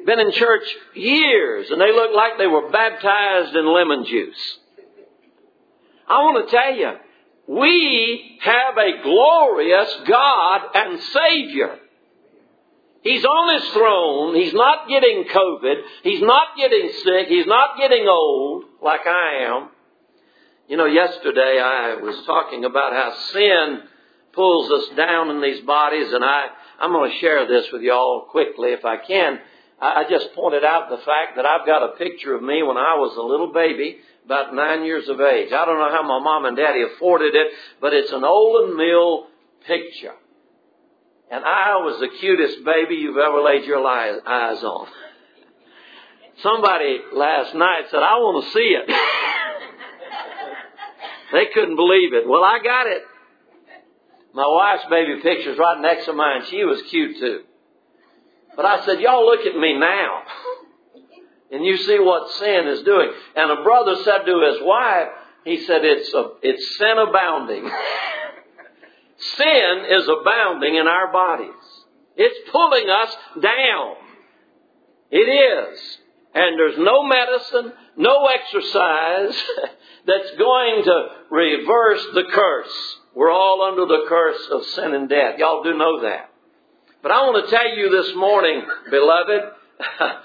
been 0.06 0.20
in 0.20 0.32
church 0.32 0.64
years, 0.94 1.70
and 1.70 1.80
they 1.80 1.92
look 1.92 2.12
like 2.16 2.38
they 2.38 2.48
were 2.48 2.70
baptized 2.70 3.56
in 3.56 3.66
lemon 3.66 4.06
juice. 4.06 4.60
I 6.08 6.20
want 6.20 6.48
to 6.48 6.56
tell 6.56 6.76
you, 6.76 6.92
we 7.48 8.40
have 8.42 8.78
a 8.78 9.04
glorious 9.04 9.96
God 10.08 10.62
and 10.74 11.00
Savior. 11.02 11.80
He's 13.02 13.24
on 13.24 13.62
his 13.62 13.72
throne. 13.72 14.36
He's 14.36 14.54
not 14.54 14.90
getting 14.90 15.26
COVID. 15.26 15.76
He's 16.04 16.22
not 16.22 16.58
getting 16.58 16.92
sick. 17.04 17.28
He's 17.28 17.46
not 17.46 17.78
getting 17.78 18.08
old 18.08 18.64
like 18.82 19.06
I 19.06 19.46
am. 19.46 19.70
You 20.68 20.78
know, 20.78 20.86
yesterday 20.88 21.62
I 21.64 21.98
was 22.02 22.26
talking 22.26 22.66
about 22.66 22.94
how 22.94 23.16
sin 23.32 23.82
pulls 24.34 24.72
us 24.72 24.96
down 24.98 25.30
in 25.30 25.40
these 25.40 25.62
bodies, 25.62 26.12
and 26.12 26.26
I, 26.26 26.48
I'm 26.80 26.92
going 26.92 27.12
to 27.12 27.18
share 27.20 27.48
this 27.48 27.68
with 27.72 27.84
you 27.84 27.94
all 27.94 28.28
quickly 28.32 28.70
if 28.70 28.84
I 28.84 28.98
can. 28.98 29.40
I 29.80 30.06
just 30.10 30.34
pointed 30.34 30.64
out 30.64 30.90
the 30.90 30.98
fact 30.98 31.36
that 31.36 31.46
I've 31.46 31.68
got 31.68 31.84
a 31.84 31.98
picture 31.98 32.34
of 32.34 32.42
me 32.42 32.64
when 32.64 32.78
I 32.78 32.96
was 32.96 33.16
a 33.18 33.22
little 33.22 33.54
baby, 33.54 33.98
about 34.26 34.54
nine 34.54 34.84
years 34.84 35.08
of 35.08 35.22
age. 35.22 35.52
I 35.54 35.66
don't 35.66 35.78
know 35.78 35.92
how 35.92 36.04
my 36.04 36.20
mom 36.20 36.46
and 36.46 36.58
daddy 36.58 36.82
afforded 36.82 37.36
it, 37.36 37.48
but 37.80 37.94
it's 37.94 38.12
an 38.12 38.22
Olan 38.22 38.76
Mill 38.76 39.28
picture. 39.68 40.16
And 41.32 41.44
I 41.44 41.78
was 41.78 42.00
the 42.00 42.10
cutest 42.20 42.64
baby 42.66 42.96
you've 42.96 43.18
ever 43.18 43.42
laid 43.42 43.66
your 43.66 43.86
eyes 43.86 44.64
on. 44.64 44.88
Somebody 46.44 47.00
last 47.14 47.56
night 47.56 47.86
said, 47.90 48.04
I 48.04 48.18
want 48.18 48.46
to 48.46 48.52
see 48.52 48.76
it. 48.76 48.90
They 51.32 51.46
couldn't 51.54 51.76
believe 51.76 52.14
it. 52.14 52.28
Well, 52.28 52.44
I 52.44 52.60
got 52.64 52.88
it. 52.88 53.02
My 54.34 54.48
wife's 54.48 54.86
baby 54.90 55.22
picture's 55.24 55.58
right 55.58 55.82
next 55.82 56.06
to 56.06 56.14
mine. 56.14 56.42
She 56.50 56.64
was 56.64 56.82
cute 56.90 57.18
too. 57.20 57.42
But 58.56 58.66
I 58.66 58.86
said, 58.86 59.00
y'all 59.00 59.26
look 59.26 59.46
at 59.46 59.58
me 59.58 59.78
now. 59.78 60.24
And 61.52 61.64
you 61.64 61.78
see 61.78 62.00
what 62.00 62.32
sin 62.34 62.68
is 62.68 62.82
doing. 62.84 63.12
And 63.36 63.52
a 63.52 63.64
brother 63.64 63.96
said 64.04 64.26
to 64.26 64.52
his 64.52 64.62
wife, 64.62 65.08
he 65.44 65.64
said, 65.66 65.86
it's, 65.86 66.14
a, 66.14 66.32
it's 66.42 66.78
sin 66.78 66.98
abounding. 66.98 67.70
sin 69.18 69.86
is 69.90 70.08
abounding 70.08 70.76
in 70.76 70.88
our 70.88 71.12
bodies. 71.12 71.54
It's 72.18 72.50
pulling 72.52 72.90
us 72.90 73.16
down. 73.42 73.96
It 75.12 75.18
is. 75.18 75.80
And 76.34 76.60
there's 76.60 76.78
no 76.78 77.04
medicine, 77.04 77.74
no 77.96 78.26
exercise, 78.26 79.42
that's 80.08 80.32
going 80.38 80.84
to 80.84 81.08
reverse 81.30 82.06
the 82.14 82.24
curse. 82.32 82.98
We're 83.16 83.32
all 83.32 83.62
under 83.62 83.86
the 83.86 84.06
curse 84.10 84.48
of 84.52 84.66
sin 84.66 84.94
and 84.94 85.08
death. 85.08 85.38
Y'all 85.38 85.64
do 85.64 85.78
know 85.78 86.02
that. 86.02 86.30
But 87.02 87.12
I 87.12 87.22
want 87.22 87.46
to 87.46 87.56
tell 87.56 87.78
you 87.78 87.90
this 87.90 88.16
morning, 88.16 88.64
beloved, 88.90 89.42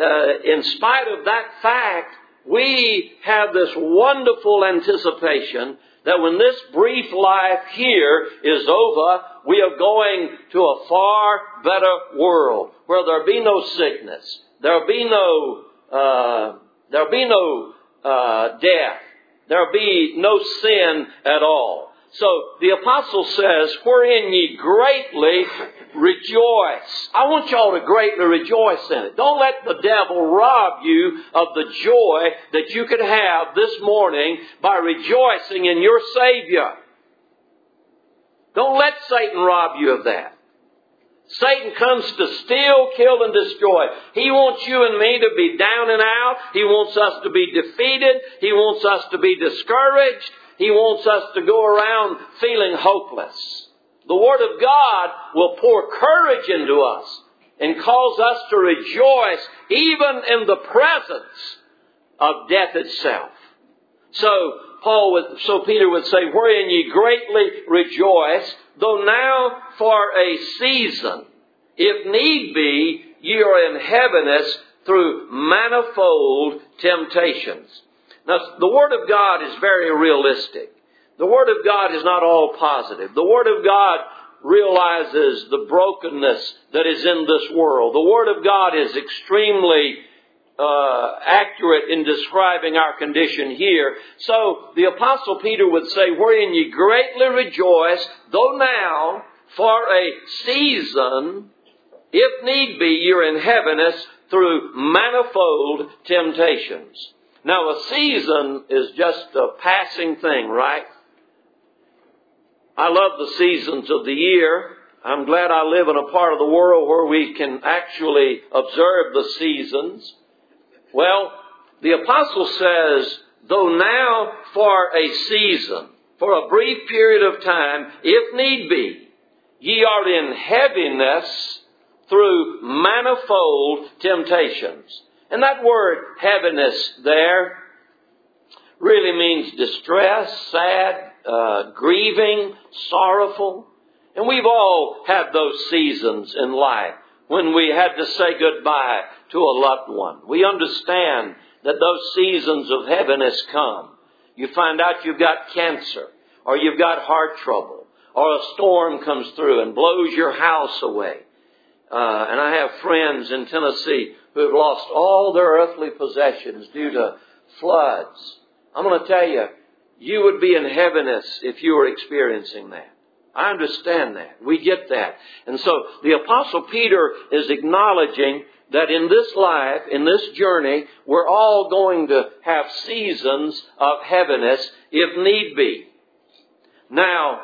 uh, 0.00 0.52
in 0.52 0.62
spite 0.62 1.08
of 1.08 1.24
that 1.26 1.44
fact, 1.62 2.14
we 2.46 3.12
have 3.22 3.52
this 3.52 3.70
wonderful 3.76 4.64
anticipation 4.64 5.76
that 6.04 6.20
when 6.20 6.38
this 6.38 6.56
brief 6.72 7.12
life 7.12 7.60
here 7.72 8.26
is 8.42 8.66
over, 8.66 9.22
we 9.46 9.60
are 9.60 9.76
going 9.78 10.30
to 10.52 10.58
a 10.60 10.88
far 10.88 11.40
better 11.62 12.18
world 12.18 12.70
where 12.86 13.04
there'll 13.04 13.26
be 13.26 13.44
no 13.44 13.62
sickness, 13.76 14.40
there'll 14.62 14.86
be 14.86 15.04
no, 15.04 15.64
uh, 15.92 16.58
there'll 16.90 17.10
be 17.10 17.28
no 17.28 17.74
uh, 18.02 18.58
death, 18.58 19.02
There'll 19.50 19.72
be 19.72 20.14
no 20.16 20.38
sin 20.62 21.06
at 21.24 21.42
all. 21.42 21.89
So 22.12 22.26
the 22.60 22.70
apostle 22.70 23.24
says, 23.24 23.76
wherein 23.84 24.32
ye 24.32 24.56
greatly 24.56 25.44
rejoice. 25.94 27.08
I 27.14 27.26
want 27.26 27.50
y'all 27.50 27.78
to 27.78 27.86
greatly 27.86 28.24
rejoice 28.24 28.90
in 28.90 28.98
it. 29.04 29.16
Don't 29.16 29.38
let 29.38 29.64
the 29.64 29.80
devil 29.80 30.26
rob 30.26 30.82
you 30.82 31.22
of 31.34 31.48
the 31.54 31.72
joy 31.82 32.30
that 32.52 32.70
you 32.70 32.86
could 32.86 33.00
have 33.00 33.54
this 33.54 33.80
morning 33.80 34.38
by 34.60 34.76
rejoicing 34.78 35.66
in 35.66 35.82
your 35.82 36.00
Savior. 36.14 36.72
Don't 38.56 38.76
let 38.76 38.94
Satan 39.08 39.40
rob 39.40 39.80
you 39.80 39.92
of 39.92 40.04
that. 40.04 40.36
Satan 41.28 41.74
comes 41.78 42.10
to 42.10 42.34
steal, 42.42 42.90
kill, 42.96 43.22
and 43.22 43.32
destroy. 43.32 43.86
He 44.14 44.32
wants 44.32 44.66
you 44.66 44.84
and 44.84 44.98
me 44.98 45.20
to 45.20 45.30
be 45.36 45.56
down 45.56 45.88
and 45.88 46.02
out. 46.02 46.36
He 46.52 46.64
wants 46.64 46.96
us 46.96 47.22
to 47.22 47.30
be 47.30 47.52
defeated. 47.52 48.16
He 48.40 48.52
wants 48.52 48.84
us 48.84 49.04
to 49.12 49.18
be 49.18 49.38
discouraged. 49.38 50.30
He 50.60 50.70
wants 50.70 51.06
us 51.06 51.32
to 51.34 51.40
go 51.40 51.64
around 51.64 52.18
feeling 52.38 52.76
hopeless. 52.76 53.66
The 54.06 54.14
Word 54.14 54.42
of 54.44 54.60
God 54.60 55.08
will 55.34 55.56
pour 55.58 55.88
courage 55.88 56.50
into 56.50 56.82
us 56.82 57.22
and 57.58 57.80
cause 57.80 58.20
us 58.20 58.42
to 58.50 58.56
rejoice 58.58 59.40
even 59.70 60.20
in 60.28 60.46
the 60.46 60.60
presence 60.70 61.56
of 62.18 62.50
death 62.50 62.76
itself. 62.76 63.30
So, 64.10 64.28
Paul 64.82 65.12
would, 65.12 65.40
so 65.46 65.60
Peter 65.60 65.88
would 65.88 66.04
say, 66.04 66.28
wherein 66.30 66.68
ye 66.68 66.90
greatly 66.92 67.62
rejoice, 67.66 68.54
though 68.78 69.02
now 69.02 69.62
for 69.78 70.12
a 70.12 70.36
season, 70.58 71.24
if 71.78 72.06
need 72.06 72.52
be, 72.52 73.04
ye 73.22 73.42
are 73.42 73.74
in 73.74 73.80
heaviness 73.80 74.58
through 74.84 75.30
manifold 75.30 76.60
temptations. 76.80 77.82
Now, 78.30 78.38
the 78.60 78.68
Word 78.68 78.92
of 78.92 79.08
God 79.08 79.42
is 79.42 79.58
very 79.60 79.90
realistic. 79.92 80.70
The 81.18 81.26
Word 81.26 81.48
of 81.48 81.64
God 81.64 81.96
is 81.96 82.04
not 82.04 82.22
all 82.22 82.54
positive. 82.56 83.12
The 83.12 83.26
Word 83.26 83.48
of 83.48 83.64
God 83.64 83.98
realizes 84.44 85.50
the 85.50 85.66
brokenness 85.68 86.54
that 86.72 86.86
is 86.86 87.04
in 87.04 87.26
this 87.26 87.50
world. 87.56 87.92
The 87.92 88.08
Word 88.08 88.28
of 88.28 88.44
God 88.44 88.78
is 88.78 88.96
extremely 88.96 89.96
uh, 90.60 91.12
accurate 91.26 91.90
in 91.90 92.04
describing 92.04 92.76
our 92.76 92.96
condition 92.98 93.50
here. 93.56 93.96
So 94.18 94.68
the 94.76 94.84
Apostle 94.84 95.40
Peter 95.40 95.68
would 95.68 95.88
say, 95.90 96.12
Wherein 96.12 96.54
ye 96.54 96.70
greatly 96.70 97.26
rejoice, 97.26 98.08
though 98.30 98.56
now 98.58 99.24
for 99.56 99.92
a 99.92 100.10
season, 100.44 101.50
if 102.12 102.44
need 102.44 102.78
be, 102.78 103.00
you're 103.02 103.28
in 103.28 103.42
heaviness 103.42 104.06
through 104.30 104.70
manifold 104.76 105.90
temptations. 106.04 107.14
Now, 107.44 107.70
a 107.70 107.82
season 107.88 108.64
is 108.68 108.90
just 108.96 109.34
a 109.34 109.48
passing 109.60 110.16
thing, 110.16 110.48
right? 110.48 110.84
I 112.76 112.88
love 112.88 113.12
the 113.18 113.34
seasons 113.38 113.90
of 113.90 114.04
the 114.04 114.12
year. 114.12 114.76
I'm 115.04 115.24
glad 115.24 115.50
I 115.50 115.64
live 115.64 115.88
in 115.88 115.96
a 115.96 116.12
part 116.12 116.34
of 116.34 116.38
the 116.38 116.46
world 116.46 116.88
where 116.88 117.06
we 117.06 117.34
can 117.34 117.60
actually 117.64 118.40
observe 118.52 119.14
the 119.14 119.28
seasons. 119.38 120.14
Well, 120.92 121.32
the 121.82 121.92
apostle 121.92 122.46
says, 122.46 123.18
though 123.48 123.76
now 123.76 124.32
for 124.52 124.94
a 124.94 125.14
season, 125.28 125.88
for 126.18 126.32
a 126.32 126.48
brief 126.48 126.88
period 126.88 127.22
of 127.22 127.42
time, 127.42 127.86
if 128.02 128.34
need 128.34 128.68
be, 128.68 129.08
ye 129.60 129.84
are 129.84 130.08
in 130.08 130.36
heaviness 130.36 131.60
through 132.10 132.60
manifold 132.62 133.88
temptations. 134.00 135.02
And 135.30 135.42
that 135.42 135.62
word 135.64 135.98
heaviness 136.20 136.92
there 137.04 137.58
really 138.80 139.12
means 139.16 139.52
distress, 139.56 140.50
sad, 140.50 141.12
uh, 141.26 141.70
grieving, 141.72 142.54
sorrowful. 142.88 143.66
And 144.16 144.26
we've 144.26 144.46
all 144.46 145.04
had 145.06 145.32
those 145.32 145.54
seasons 145.70 146.34
in 146.36 146.52
life 146.52 146.94
when 147.28 147.54
we 147.54 147.68
had 147.68 147.94
to 147.96 148.06
say 148.06 148.38
goodbye 148.38 149.02
to 149.30 149.38
a 149.38 149.58
loved 149.60 149.90
one. 149.90 150.20
We 150.26 150.44
understand 150.44 151.36
that 151.62 151.76
those 151.78 152.14
seasons 152.14 152.70
of 152.70 152.88
heaviness 152.88 153.40
come. 153.52 153.90
You 154.34 154.48
find 154.48 154.80
out 154.80 155.04
you've 155.04 155.18
got 155.18 155.52
cancer, 155.54 156.06
or 156.44 156.56
you've 156.56 156.78
got 156.78 157.02
heart 157.02 157.38
trouble, 157.38 157.86
or 158.14 158.36
a 158.36 158.42
storm 158.54 159.04
comes 159.04 159.30
through 159.36 159.62
and 159.62 159.74
blows 159.74 160.12
your 160.14 160.32
house 160.32 160.80
away. 160.82 161.18
Uh, 161.90 162.26
and 162.30 162.40
I 162.40 162.52
have 162.56 162.70
friends 162.82 163.30
in 163.30 163.46
Tennessee 163.46 164.14
who 164.34 164.40
have 164.40 164.52
lost 164.52 164.86
all 164.94 165.32
their 165.32 165.46
earthly 165.46 165.90
possessions 165.90 166.68
due 166.72 166.92
to 166.92 167.16
floods. 167.58 168.36
I'm 168.74 168.84
going 168.84 169.00
to 169.00 169.08
tell 169.08 169.26
you, 169.26 169.46
you 169.98 170.22
would 170.22 170.40
be 170.40 170.54
in 170.54 170.64
heaviness 170.64 171.40
if 171.42 171.62
you 171.62 171.74
were 171.74 171.88
experiencing 171.88 172.70
that. 172.70 172.94
I 173.34 173.50
understand 173.50 174.16
that. 174.16 174.38
We 174.44 174.62
get 174.62 174.88
that. 174.88 175.16
And 175.46 175.58
so 175.60 175.72
the 176.02 176.12
apostle 176.12 176.62
Peter 176.62 177.12
is 177.32 177.50
acknowledging 177.50 178.44
that 178.72 178.90
in 178.90 179.08
this 179.08 179.34
life, 179.36 179.82
in 179.90 180.04
this 180.04 180.28
journey, 180.36 180.84
we're 181.06 181.28
all 181.28 181.68
going 181.70 182.08
to 182.08 182.30
have 182.42 182.66
seasons 182.86 183.60
of 183.78 184.02
heaviness 184.04 184.70
if 184.92 185.18
need 185.18 185.56
be. 185.56 185.86
Now, 186.88 187.40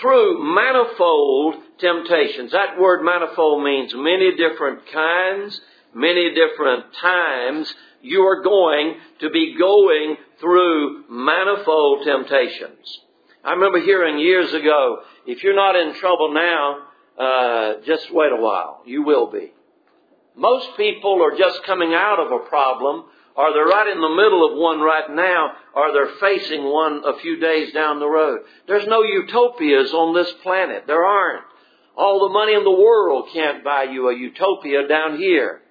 through 0.00 0.54
manifold 0.54 1.56
temptations, 1.80 2.52
that 2.52 2.78
word 2.78 3.02
manifold 3.02 3.62
means 3.62 3.92
many 3.94 4.36
different 4.36 4.80
kinds, 4.92 5.60
many 5.94 6.34
different 6.34 6.86
times, 7.00 7.72
you 8.02 8.22
are 8.22 8.42
going 8.42 8.94
to 9.20 9.30
be 9.30 9.56
going 9.58 10.16
through 10.40 11.04
manifold 11.10 12.04
temptations. 12.04 13.00
I 13.44 13.52
remember 13.52 13.80
hearing 13.80 14.18
years 14.18 14.52
ago, 14.52 15.02
if 15.26 15.42
you're 15.42 15.54
not 15.54 15.76
in 15.76 15.94
trouble 15.94 16.32
now, 16.32 16.78
uh, 17.18 17.74
just 17.84 18.12
wait 18.12 18.32
a 18.32 18.40
while. 18.40 18.82
You 18.86 19.02
will 19.02 19.30
be. 19.30 19.52
Most 20.36 20.76
people 20.76 21.22
are 21.22 21.36
just 21.36 21.64
coming 21.64 21.94
out 21.94 22.20
of 22.20 22.30
a 22.30 22.48
problem, 22.48 23.04
or 23.34 23.52
they're 23.52 23.64
right 23.64 23.88
in 23.88 24.00
the 24.00 24.08
middle 24.08 24.46
of 24.48 24.56
one 24.56 24.80
right 24.80 25.10
now, 25.10 25.52
or 25.74 25.92
they're 25.92 26.16
facing 26.20 26.64
one 26.64 27.02
a 27.04 27.18
few 27.18 27.40
days 27.40 27.72
down 27.72 27.98
the 27.98 28.08
road. 28.08 28.40
There's 28.66 28.86
no 28.86 29.02
utopias 29.02 29.92
on 29.92 30.14
this 30.14 30.30
planet. 30.42 30.84
There 30.86 31.04
aren't. 31.04 31.44
All 31.98 32.28
the 32.28 32.32
money 32.32 32.54
in 32.54 32.62
the 32.62 32.70
world 32.70 33.28
can't 33.32 33.64
buy 33.64 33.82
you 33.82 34.08
a 34.08 34.16
utopia 34.16 34.86
down 34.86 35.18
here. 35.18 35.62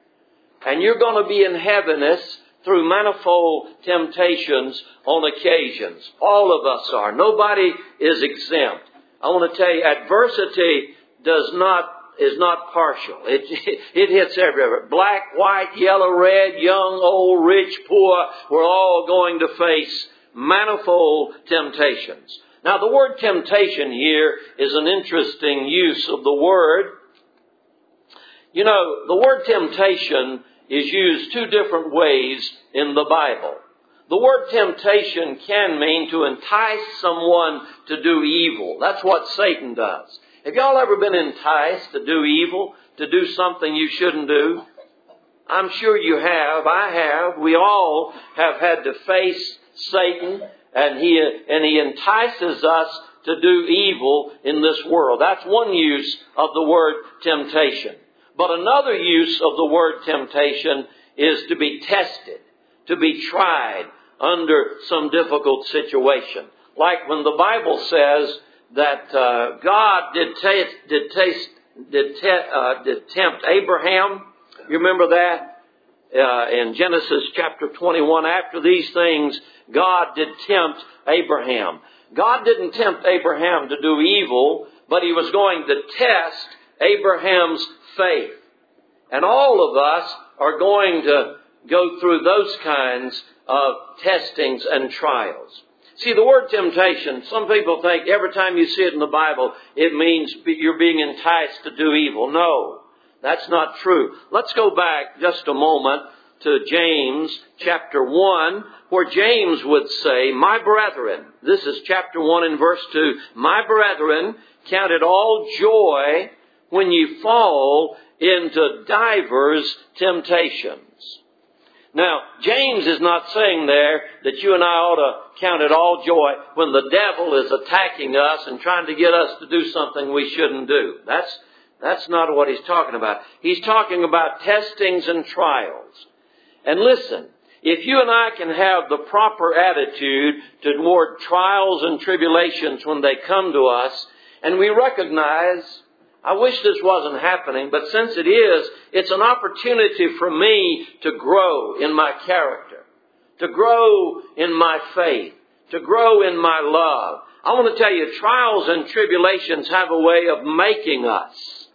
And 0.66 0.82
you're 0.82 1.00
going 1.00 1.24
to 1.24 1.30
be 1.30 1.42
in 1.42 1.56
heaviness 1.56 2.20
through 2.66 2.90
manifold 2.90 3.70
temptations 3.86 4.84
on 5.06 5.32
occasions. 5.32 6.04
All 6.20 6.52
of 6.52 6.66
us 6.66 6.92
are. 6.94 7.14
Nobody 7.14 7.72
is 8.02 8.22
exempt. 8.22 8.84
I 9.24 9.28
want 9.28 9.54
to 9.54 9.58
tell 9.58 9.74
you, 9.74 9.82
adversity 9.82 10.96
does 11.24 11.52
not 11.54 11.94
is 12.20 12.38
not 12.40 12.74
partial. 12.74 13.20
It, 13.26 13.46
it 13.96 14.10
hits 14.10 14.38
everywhere. 14.38 14.88
Black, 14.90 15.38
white, 15.38 15.78
yellow, 15.78 16.18
red, 16.18 16.56
young, 16.58 17.00
old, 17.02 17.46
rich, 17.46 17.74
poor, 17.88 18.26
we're 18.50 18.66
all 18.66 19.06
going 19.08 19.40
to 19.40 19.48
face 19.56 20.08
manifold 20.36 21.36
temptations. 21.48 22.40
Now 22.64 22.78
the 22.80 22.92
word 22.92 23.18
temptation 23.20 23.92
here 23.92 24.38
is 24.58 24.74
an 24.74 24.88
interesting 24.88 25.68
use 25.68 26.08
of 26.10 26.24
the 26.24 26.34
word. 26.34 26.92
You 28.54 28.64
know, 28.64 29.06
the 29.08 29.16
word 29.16 29.46
temptation 29.46 30.44
is 30.70 30.86
used 30.86 31.34
two 31.34 31.48
different 31.48 31.94
ways 31.94 32.50
in 32.74 32.96
the 32.96 33.06
Bible. 33.10 33.56
The 34.10 34.18
word 34.18 34.50
temptation 34.50 35.38
can 35.46 35.80
mean 35.80 36.10
to 36.12 36.24
entice 36.24 37.00
someone 37.02 37.68
to 37.88 38.02
do 38.02 38.24
evil. 38.24 38.78
That's 38.80 39.04
what 39.04 39.28
Satan 39.30 39.74
does. 39.74 40.20
Have 40.46 40.56
y'all 40.56 40.78
ever 40.78 40.96
been 40.98 41.14
enticed 41.14 41.92
to 41.92 42.06
do 42.06 42.24
evil, 42.24 42.74
to 42.98 43.10
do 43.10 43.28
something 43.34 43.76
you 43.76 43.90
shouldn't 43.90 44.30
do? 44.30 44.62
I'm 45.50 45.70
sure 45.72 45.98
you 45.98 46.16
have. 46.16 46.66
I 46.66 46.90
have. 46.90 47.40
We 47.40 47.56
all 47.56 48.14
have 48.36 48.60
had 48.60 48.84
to 48.84 48.94
face 49.06 49.58
Satan 49.76 50.42
and 50.74 51.00
he, 51.00 51.22
and 51.50 51.66
he 51.66 51.80
entices 51.80 52.64
us 52.64 53.00
to 53.26 53.42
do 53.42 53.66
evil 53.66 54.32
in 54.44 54.62
this 54.62 54.84
world. 54.86 55.20
That's 55.22 55.44
one 55.46 55.74
use 55.74 56.18
of 56.38 56.50
the 56.54 56.64
word 56.64 56.96
temptation. 57.24 57.96
But 58.38 58.52
another 58.52 58.96
use 58.96 59.36
of 59.44 59.58
the 59.58 59.66
word 59.66 60.04
temptation 60.06 60.88
is 61.18 61.48
to 61.50 61.56
be 61.56 61.82
tested, 61.82 62.40
to 62.88 62.96
be 62.96 63.28
tried 63.30 63.86
under 64.20 64.78
some 64.88 65.10
difficult 65.10 65.68
situation. 65.68 66.46
Like 66.78 67.10
when 67.10 67.24
the 67.24 67.36
Bible 67.38 67.80
says 67.90 68.40
that 68.76 69.16
uh, 69.16 69.58
God 69.64 70.14
did, 70.14 70.36
taste, 70.38 70.76
did, 70.88 71.12
taste, 71.12 71.50
did, 71.92 72.16
te- 72.22 72.30
uh, 72.30 72.84
did 72.84 73.10
tempt 73.10 73.44
Abraham. 73.46 74.22
You 74.70 74.78
remember 74.78 75.10
that? 75.10 75.57
Uh, 76.16 76.48
in 76.50 76.74
Genesis 76.76 77.24
chapter 77.36 77.68
21, 77.68 78.26
after 78.26 78.62
these 78.62 78.90
things, 78.92 79.40
God 79.74 80.16
did 80.16 80.30
tempt 80.48 80.80
Abraham. 81.08 81.82
God 82.16 82.46
didn't 82.46 82.72
tempt 82.72 83.06
Abraham 83.06 83.68
to 83.68 83.82
do 83.82 84.00
evil, 84.00 84.68
but 84.90 85.04
he 85.04 85.12
was 85.12 85.30
going 85.32 85.66
to 85.68 85.82
test 85.98 86.48
Abraham's 86.80 87.66
faith. 87.98 88.32
And 89.12 89.26
all 89.26 89.70
of 89.70 89.78
us 89.78 90.16
are 90.40 90.58
going 90.58 91.04
to 91.04 91.36
go 91.70 92.00
through 92.00 92.22
those 92.22 92.56
kinds 92.64 93.24
of 93.48 93.76
testings 94.02 94.66
and 94.70 94.90
trials. 94.92 95.64
See, 95.98 96.14
the 96.14 96.24
word 96.24 96.50
temptation, 96.50 97.24
some 97.30 97.48
people 97.48 97.82
think 97.82 98.08
every 98.08 98.32
time 98.32 98.56
you 98.56 98.68
see 98.68 98.84
it 98.84 98.94
in 98.94 99.00
the 99.00 99.08
Bible, 99.08 99.54
it 99.76 99.94
means 99.94 100.34
you're 100.46 100.78
being 100.78 101.00
enticed 101.00 101.64
to 101.64 101.76
do 101.76 101.94
evil. 101.94 102.32
No, 102.32 102.82
that's 103.28 103.50
not 103.50 103.78
true. 103.80 104.14
Let's 104.32 104.54
go 104.54 104.74
back 104.74 105.20
just 105.20 105.48
a 105.48 105.54
moment 105.54 106.04
to 106.42 106.60
James 106.66 107.38
chapter 107.60 108.04
1, 108.04 108.64
where 108.90 109.10
James 109.10 109.64
would 109.66 109.90
say, 110.04 110.32
My 110.32 110.60
brethren, 110.64 111.26
this 111.44 111.62
is 111.64 111.82
chapter 111.86 112.22
1 112.22 112.44
and 112.46 112.60
verse 112.60 112.80
2, 112.94 113.14
My 113.36 113.64
brethren, 113.68 114.36
count 114.70 114.92
it 114.92 115.04
all 115.04 115.50
joy 115.60 116.30
when 116.70 116.92
you 116.92 117.22
fall 117.22 117.98
into 118.20 118.86
divers 118.88 119.76
temptations. 119.98 120.84
Now, 121.94 122.22
James 122.42 122.86
is 122.86 123.02
not 123.02 123.30
saying 123.34 123.66
there 123.66 124.02
that 124.24 124.38
you 124.38 124.54
and 124.54 124.64
I 124.64 124.68
ought 124.68 124.96
to 124.98 125.40
count 125.42 125.64
it 125.64 125.72
all 125.72 126.04
joy 126.06 126.34
when 126.54 126.72
the 126.72 126.90
devil 126.92 127.44
is 127.44 127.52
attacking 127.52 128.16
us 128.16 128.46
and 128.46 128.62
trying 128.62 128.86
to 128.86 128.96
get 128.96 129.14
us 129.14 129.40
to 129.40 129.48
do 129.48 129.70
something 129.72 130.14
we 130.14 130.30
shouldn't 130.30 130.68
do. 130.68 130.98
That's, 131.08 131.40
that's 131.82 132.08
not 132.10 132.34
what 132.36 132.48
he's 132.48 132.66
talking 132.66 132.96
about. 132.96 133.22
He's 133.42 133.62
talking 133.62 134.04
about 134.04 134.42
testings 134.42 135.08
and 135.08 135.26
trials. 135.26 135.94
And 136.66 136.80
listen, 136.80 137.28
if 137.62 137.86
you 137.86 138.02
and 138.02 138.10
I 138.10 138.30
can 138.36 138.50
have 138.50 138.90
the 138.90 139.06
proper 139.10 139.54
attitude 139.54 140.36
toward 140.64 141.20
trials 141.22 141.84
and 141.84 142.00
tribulations 142.00 142.86
when 142.86 143.02
they 143.02 143.16
come 143.28 143.54
to 143.54 143.68
us, 143.68 144.08
and 144.44 144.58
we 144.58 144.70
recognize 144.70 145.64
I 146.24 146.34
wish 146.34 146.62
this 146.62 146.80
wasn't 146.84 147.22
happening, 147.22 147.70
but 147.72 147.88
since 147.90 148.18
it 148.18 148.28
is, 148.28 148.68
it's 148.92 149.12
an 149.12 149.22
opportunity 149.22 150.10
for 150.20 150.30
me 150.30 150.86
to 151.04 151.18
grow 151.18 151.80
in 151.80 151.96
my 151.96 152.12
character, 152.26 152.84
to 153.40 153.48
grow 153.48 154.22
in 154.36 154.52
my 154.58 154.80
faith, 154.94 155.34
to 155.72 155.80
grow 155.80 156.28
in 156.28 156.38
my 156.38 156.60
love. 156.62 157.22
I 157.46 157.52
want 157.54 157.74
to 157.74 157.82
tell 157.82 157.94
you, 157.94 158.20
trials 158.20 158.68
and 158.68 158.90
tribulations 158.90 159.70
have 159.70 159.90
a 159.90 160.00
way 160.00 160.28
of 160.28 160.44
making 160.44 161.06
us. 161.06 161.67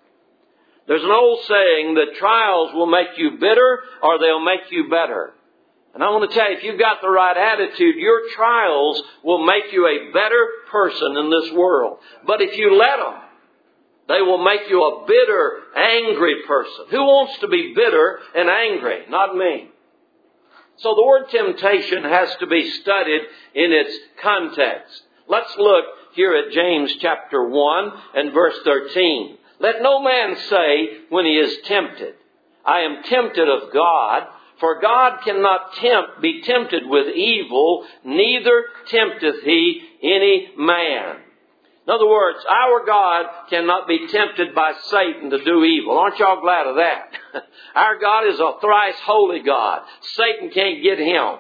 There's 0.89 1.05
an 1.05 1.11
old 1.11 1.45
saying 1.47 1.95
that 1.95 2.19
trials 2.19 2.75
will 2.75 2.87
make 2.87 3.17
you 3.17 3.39
bitter 3.39 3.81
or 4.03 4.19
they'll 4.19 4.45
make 4.45 4.71
you 4.71 4.91
better. 4.91 5.33
And 5.95 6.03
I 6.03 6.09
want 6.09 6.31
to 6.31 6.35
tell 6.35 6.51
you, 6.51 6.57
if 6.57 6.65
you've 6.65 6.81
got 6.81 7.03
the 7.03 7.11
right 7.11 7.37
attitude, 7.37 7.97
your 7.97 8.23
trials 8.35 9.03
will 9.23 9.45
make 9.45 9.73
you 9.73 9.87
a 9.87 10.13
better 10.13 10.49
person 10.71 11.17
in 11.19 11.31
this 11.31 11.53
world. 11.53 11.99
But 12.27 12.41
if 12.41 12.57
you 12.57 12.75
let 12.75 12.97
them, 12.97 13.21
they 14.09 14.23
will 14.23 14.43
make 14.43 14.69
you 14.69 14.83
a 14.83 15.07
bitter, 15.07 15.61
angry 15.77 16.43
person. 16.47 16.87
Who 16.91 17.03
wants 17.05 17.39
to 17.41 17.49
be 17.49 17.75
bitter 17.77 18.19
and 18.35 18.49
angry? 18.49 19.05
Not 19.09 19.37
me. 19.37 19.69
So 20.79 20.95
the 20.95 21.07
word 21.07 21.29
temptation 21.31 22.03
has 22.05 22.35
to 22.41 22.47
be 22.47 22.71
studied 22.71 23.23
in 23.55 23.73
its 23.73 23.95
context. 24.23 25.03
Let's 25.29 25.55
look 25.57 25.85
here 26.15 26.35
at 26.35 26.53
James 26.53 26.97
chapter 27.01 27.49
1 27.49 27.93
and 28.15 28.33
verse 28.33 28.57
13. 28.65 29.39
Let 29.63 29.81
no 29.81 30.03
man 30.03 30.37
say 30.51 30.89
when 31.09 31.25
he 31.25 31.39
is 31.39 31.63
tempted, 31.67 32.15
I 32.67 32.81
am 32.81 33.05
tempted 33.05 33.49
of 33.49 33.73
God, 33.73 34.27
for 34.59 34.81
God 34.81 35.21
cannot 35.25 35.75
tempt, 35.75 36.21
be 36.21 36.43
tempted 36.43 36.83
with 36.85 37.15
evil, 37.15 37.87
neither 38.05 38.65
tempteth 38.89 39.45
he 39.45 39.81
any 40.03 40.49
man. 40.59 41.17
In 41.87 41.93
other 41.93 42.09
words, 42.09 42.39
our 42.49 42.85
God 42.85 43.27
cannot 43.51 43.87
be 43.87 44.09
tempted 44.09 44.53
by 44.53 44.73
Satan 44.87 45.31
to 45.31 45.45
do 45.45 45.65
evil. 45.65 45.97
Aren't 45.97 46.19
y'all 46.19 46.41
glad 46.41 46.67
of 46.67 46.77
that? 46.77 47.13
our 47.77 47.99
God 48.01 48.27
is 48.29 48.41
a 48.41 48.61
thrice 48.61 48.99
holy 49.05 49.43
God. 49.43 49.83
Satan 50.01 50.51
can't 50.51 50.83
get 50.83 50.99
him. 50.99 51.39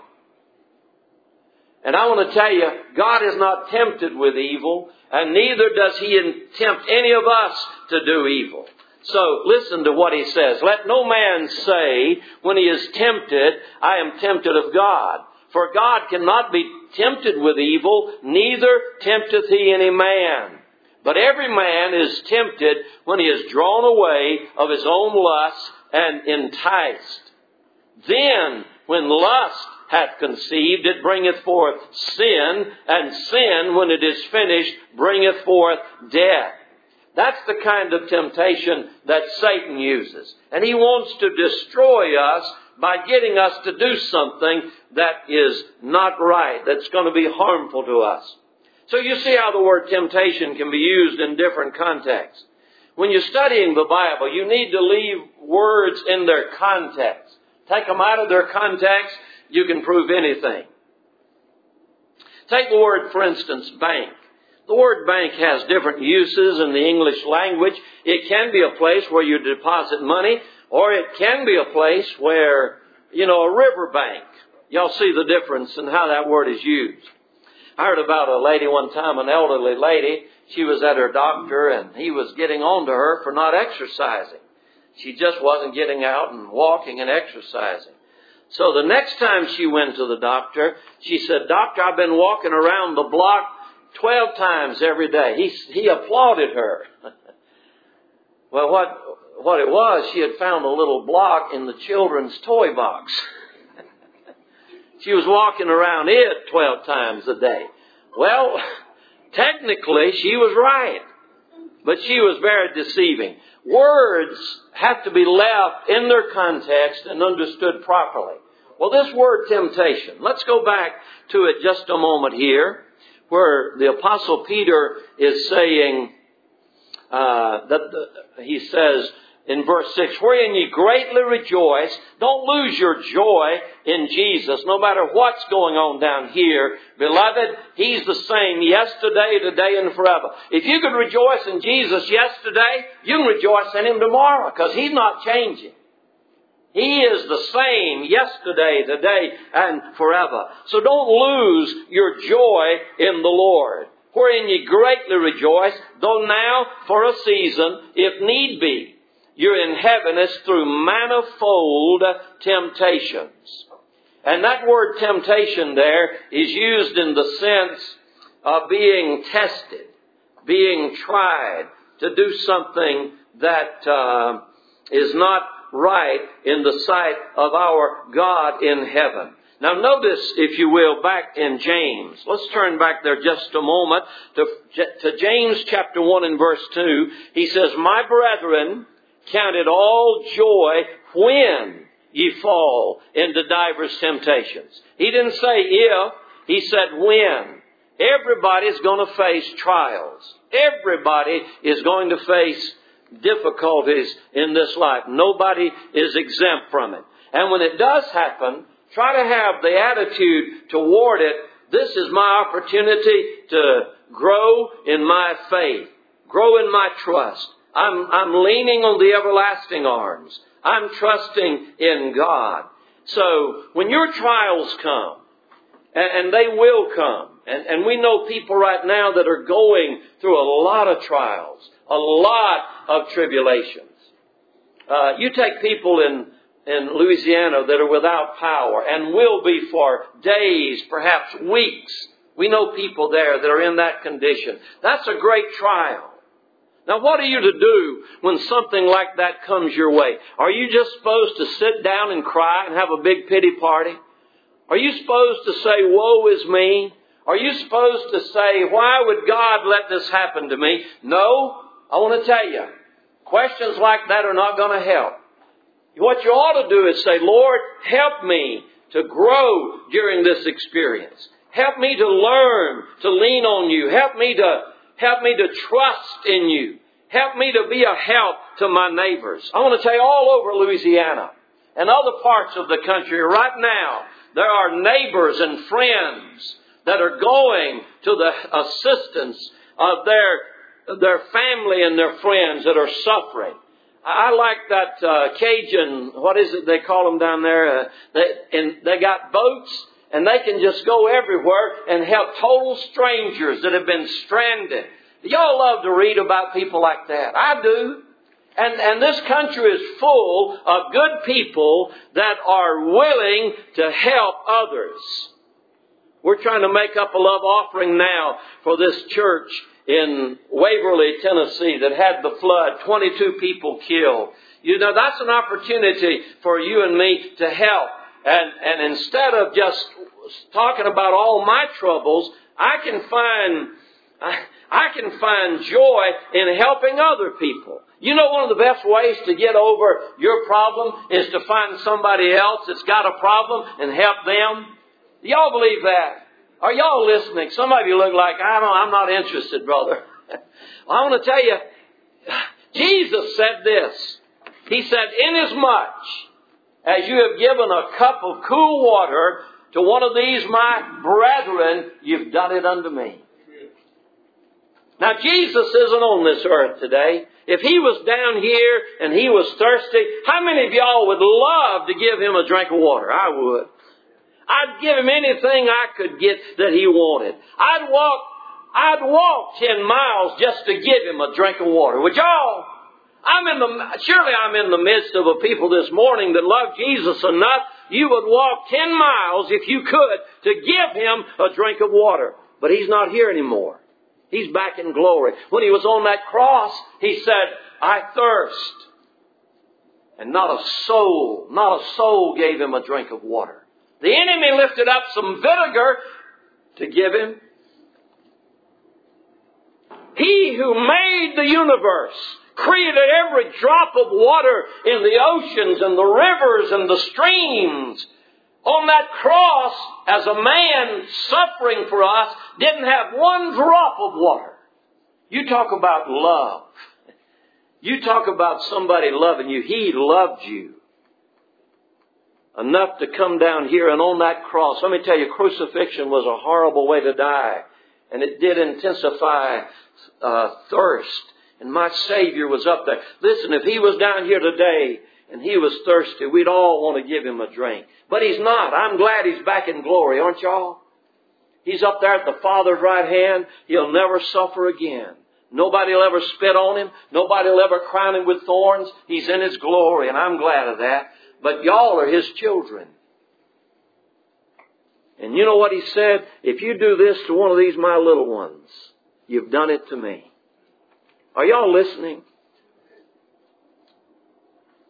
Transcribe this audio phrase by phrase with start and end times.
[1.84, 5.98] And I want to tell you, God is not tempted with evil, and neither does
[5.98, 6.20] He
[6.58, 7.56] tempt any of us
[7.90, 8.66] to do evil.
[9.04, 10.62] So listen to what He says.
[10.62, 15.20] Let no man say when he is tempted, I am tempted of God.
[15.52, 16.64] For God cannot be
[16.94, 20.62] tempted with evil, neither tempteth He any man.
[21.04, 26.28] But every man is tempted when he is drawn away of his own lust and
[26.28, 27.22] enticed.
[28.06, 34.72] Then, when lust hath conceived, it bringeth forth sin, and sin, when it is finished,
[34.96, 35.78] bringeth forth
[36.10, 36.54] death.
[37.14, 40.34] That's the kind of temptation that Satan uses.
[40.50, 42.50] And he wants to destroy us
[42.80, 44.62] by getting us to do something
[44.96, 48.36] that is not right, that's going to be harmful to us.
[48.86, 52.42] So you see how the word temptation can be used in different contexts.
[52.94, 57.36] When you're studying the Bible, you need to leave words in their context.
[57.68, 59.16] Take them out of their context
[59.52, 60.64] you can prove anything.
[62.48, 64.12] Take the word, for instance, bank.
[64.66, 67.74] The word bank has different uses in the English language.
[68.04, 70.38] It can be a place where you deposit money,
[70.70, 72.78] or it can be a place where,
[73.12, 74.24] you know, a river bank.
[74.70, 77.06] Y'all see the difference in how that word is used.
[77.76, 80.24] I heard about a lady one time, an elderly lady.
[80.54, 84.40] She was at her doctor and he was getting on to her for not exercising.
[84.98, 87.91] She just wasn't getting out and walking and exercising.
[88.52, 92.52] So the next time she went to the doctor, she said, Doctor, I've been walking
[92.52, 93.48] around the block
[94.00, 95.34] 12 times every day.
[95.36, 96.82] He, he applauded her.
[98.52, 98.88] well, what,
[99.38, 103.10] what it was, she had found a little block in the children's toy box.
[105.00, 107.64] she was walking around it 12 times a day.
[108.18, 108.56] Well,
[109.32, 111.00] technically she was right,
[111.86, 113.36] but she was very deceiving.
[113.64, 114.36] Words
[114.72, 118.41] have to be left in their context and understood properly.
[118.82, 120.90] Well, this word temptation, let's go back
[121.28, 122.82] to it just a moment here,
[123.28, 126.10] where the Apostle Peter is saying
[127.08, 129.08] uh, that the, he says
[129.46, 131.96] in verse 6, wherein ye greatly rejoice.
[132.18, 136.76] Don't lose your joy in Jesus, no matter what's going on down here.
[136.98, 140.30] Beloved, He's the same yesterday, today, and forever.
[140.50, 144.92] If you could rejoice in Jesus yesterday, you can rejoice in Him tomorrow, because He's
[144.92, 145.70] not changing.
[146.72, 150.44] He is the same yesterday, today, and forever.
[150.66, 157.04] So don't lose your joy in the Lord, wherein ye greatly rejoice, though now for
[157.04, 158.94] a season, if need be,
[159.34, 162.02] you're in heaviness through manifold
[162.40, 163.66] temptations.
[164.24, 167.96] And that word temptation there is used in the sense
[168.44, 169.86] of being tested,
[170.46, 171.64] being tried
[172.00, 174.40] to do something that uh,
[174.90, 179.34] is not right in the sight of our God in heaven.
[179.60, 182.18] Now notice, if you will, back in James.
[182.26, 184.04] Let's turn back there just a moment
[184.34, 184.46] to,
[185.02, 187.10] to James chapter 1 and verse 2.
[187.34, 188.86] He says, My brethren,
[189.30, 190.82] count it all joy
[191.14, 194.82] when ye fall into divers temptations.
[194.98, 196.12] He didn't say if,
[196.48, 197.62] he said when.
[198.00, 200.34] Everybody's going to face trials.
[200.52, 202.72] Everybody is going to face
[203.20, 205.04] difficulties in this life.
[205.08, 207.04] Nobody is exempt from it.
[207.32, 211.36] And when it does happen, try to have the attitude toward it.
[211.70, 213.80] This is my opportunity to
[214.12, 215.88] grow in my faith,
[216.28, 217.48] grow in my trust.
[217.74, 220.38] I'm, I'm leaning on the everlasting arms.
[220.62, 222.64] I'm trusting in God.
[223.06, 225.16] So when your trials come,
[225.94, 230.38] and, they will come, and, and we know people right now that are going through
[230.38, 233.90] a lot of trials, a lot of tribulations.
[234.90, 236.26] Uh, you take people in,
[236.72, 241.92] in Louisiana that are without power and will be for days, perhaps weeks,
[242.36, 244.58] We know people there that are in that condition.
[244.82, 246.10] That's a great trial.
[246.88, 250.16] Now what are you to do when something like that comes your way?
[250.38, 253.94] Are you just supposed to sit down and cry and have a big pity party?
[254.68, 256.94] Are you supposed to say, woe is me?
[257.26, 260.82] Are you supposed to say, why would God let this happen to me?
[261.02, 261.61] No.
[261.92, 262.64] I want to tell you,
[263.24, 265.14] questions like that are not going to help.
[265.98, 271.28] What you ought to do is say, Lord, help me to grow during this experience.
[271.50, 273.90] Help me to learn to lean on you.
[273.90, 274.60] Help me to,
[274.96, 276.78] help me to trust in you.
[277.08, 279.50] Help me to be a help to my neighbors.
[279.52, 281.30] I want to tell you all over Louisiana
[281.76, 284.00] and other parts of the country right now,
[284.34, 289.38] there are neighbors and friends that are going to the assistance
[289.78, 290.40] of their,
[290.86, 293.54] their family and their friends that are suffering.
[294.04, 296.12] I like that uh, Cajun.
[296.14, 297.80] What is it they call them down there?
[297.80, 302.76] Uh, they, and they got boats, and they can just go everywhere and help total
[302.90, 304.86] strangers that have been stranded.
[305.22, 307.36] Y'all love to read about people like that.
[307.36, 308.02] I do.
[308.54, 315.00] And, and this country is full of good people that are willing to help others.
[316.22, 319.50] We're trying to make up a love offering now for this church
[319.92, 324.30] in Waverly, Tennessee that had the flood, 22 people killed.
[324.62, 327.90] You know, that's an opportunity for you and me to help.
[328.24, 329.84] And, and instead of just
[330.52, 333.68] talking about all my troubles, I can find,
[334.20, 334.38] I,
[334.70, 337.82] I can find joy in helping other people.
[338.00, 341.78] You know one of the best ways to get over your problem is to find
[341.80, 344.66] somebody else that's got a problem and help them.
[345.22, 346.21] Y'all believe that?
[346.62, 347.50] Are y'all listening?
[347.50, 350.04] Some of you look like, I don't, I'm not interested, brother.
[350.86, 351.56] well, I want to tell you,
[352.74, 354.18] Jesus said this.
[354.68, 355.94] He said, inasmuch
[356.86, 359.40] as you have given a cup of cool water
[359.72, 363.20] to one of these my brethren, you've done it unto me.
[365.00, 367.24] Now Jesus isn't on this earth today.
[367.48, 371.88] If he was down here and he was thirsty, how many of y'all would love
[371.88, 373.10] to give him a drink of water?
[373.10, 373.66] I would.
[374.48, 377.34] I'd give him anything I could get that he wanted.
[377.58, 378.20] I'd walk,
[378.74, 382.00] I'd walk 10 miles just to give him a drink of water.
[382.00, 382.64] Would y'all?
[383.24, 386.74] I'm in the, surely I'm in the midst of a people this morning that love
[386.76, 391.80] Jesus enough you would walk 10 miles if you could to give him a drink
[391.80, 392.34] of water.
[392.60, 393.80] But he's not here anymore.
[394.30, 395.32] He's back in glory.
[395.50, 397.52] When he was on that cross, he said,
[397.82, 398.74] I thirst.
[400.18, 403.61] And not a soul, not a soul gave him a drink of water.
[404.02, 405.98] The enemy lifted up some vinegar
[406.76, 407.40] to give him.
[410.16, 416.04] He who made the universe created every drop of water in the oceans and the
[416.04, 418.06] rivers and the streams.
[418.64, 419.74] On that cross,
[420.08, 424.52] as a man suffering for us, didn't have one drop of water.
[425.30, 426.64] You talk about love.
[427.80, 429.62] You talk about somebody loving you.
[429.62, 430.74] He loved you
[432.58, 434.78] enough to come down here and on that cross.
[434.82, 437.62] Let me tell you, crucifixion was a horrible way to die.
[438.12, 439.60] And it did intensify
[440.20, 441.22] uh, thirst.
[441.60, 443.00] And my Savior was up there.
[443.22, 445.00] Listen, if He was down here today
[445.32, 447.86] and He was thirsty, we'd all want to give Him a drink.
[448.10, 448.74] But He's not.
[448.74, 450.80] I'm glad He's back in glory, aren't y'all?
[451.64, 453.46] He's up there at the Father's right hand.
[453.66, 455.14] He'll never suffer again.
[455.52, 456.90] Nobody will ever spit on him.
[457.12, 458.88] Nobody will ever crown him with thorns.
[459.06, 461.10] He's in his glory, and I'm glad of that.
[461.42, 462.88] But y'all are his children.
[465.20, 466.26] And you know what he said?
[466.42, 468.68] If you do this to one of these my little ones,
[469.26, 470.30] you've done it to me.
[471.34, 472.22] Are y'all listening?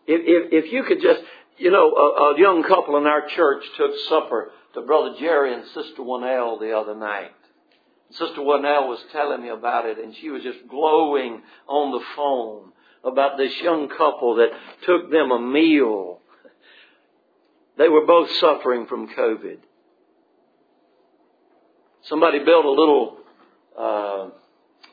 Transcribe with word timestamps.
If, 0.07 0.21
if, 0.25 0.65
if 0.65 0.73
you 0.73 0.83
could 0.85 1.01
just, 1.01 1.21
you 1.59 1.71
know, 1.71 1.93
a, 1.93 2.35
a, 2.35 2.41
young 2.41 2.65
couple 2.65 2.97
in 2.97 3.07
our 3.07 3.29
church 3.29 3.65
took 3.77 3.93
supper 4.09 4.51
to 4.75 4.83
Brother 4.83 5.15
Jerry 5.19 5.55
and 5.55 5.65
Sister 5.67 6.01
Winnell 6.03 6.59
the 6.59 6.77
other 6.77 6.95
night. 6.95 7.31
Sister 8.11 8.41
Winnell 8.41 8.89
was 8.89 9.03
telling 9.13 9.43
me 9.43 9.49
about 9.51 9.87
it 9.87 9.99
and 9.99 10.15
she 10.17 10.31
was 10.31 10.43
just 10.43 10.67
glowing 10.69 11.43
on 11.69 11.93
the 11.93 12.05
phone 12.17 12.73
about 13.05 13.37
this 13.37 13.53
young 13.63 13.89
couple 13.89 14.37
that 14.37 14.51
took 14.85 15.11
them 15.11 15.31
a 15.31 15.39
meal 15.39 16.22
they 17.83 17.89
were 17.89 18.07
both 18.07 18.31
suffering 18.39 18.87
from 18.87 19.09
COVID. 19.09 19.59
Somebody 22.03 22.39
built 22.45 22.65
a 22.65 22.71
little 22.71 23.17
uh, 23.77 24.29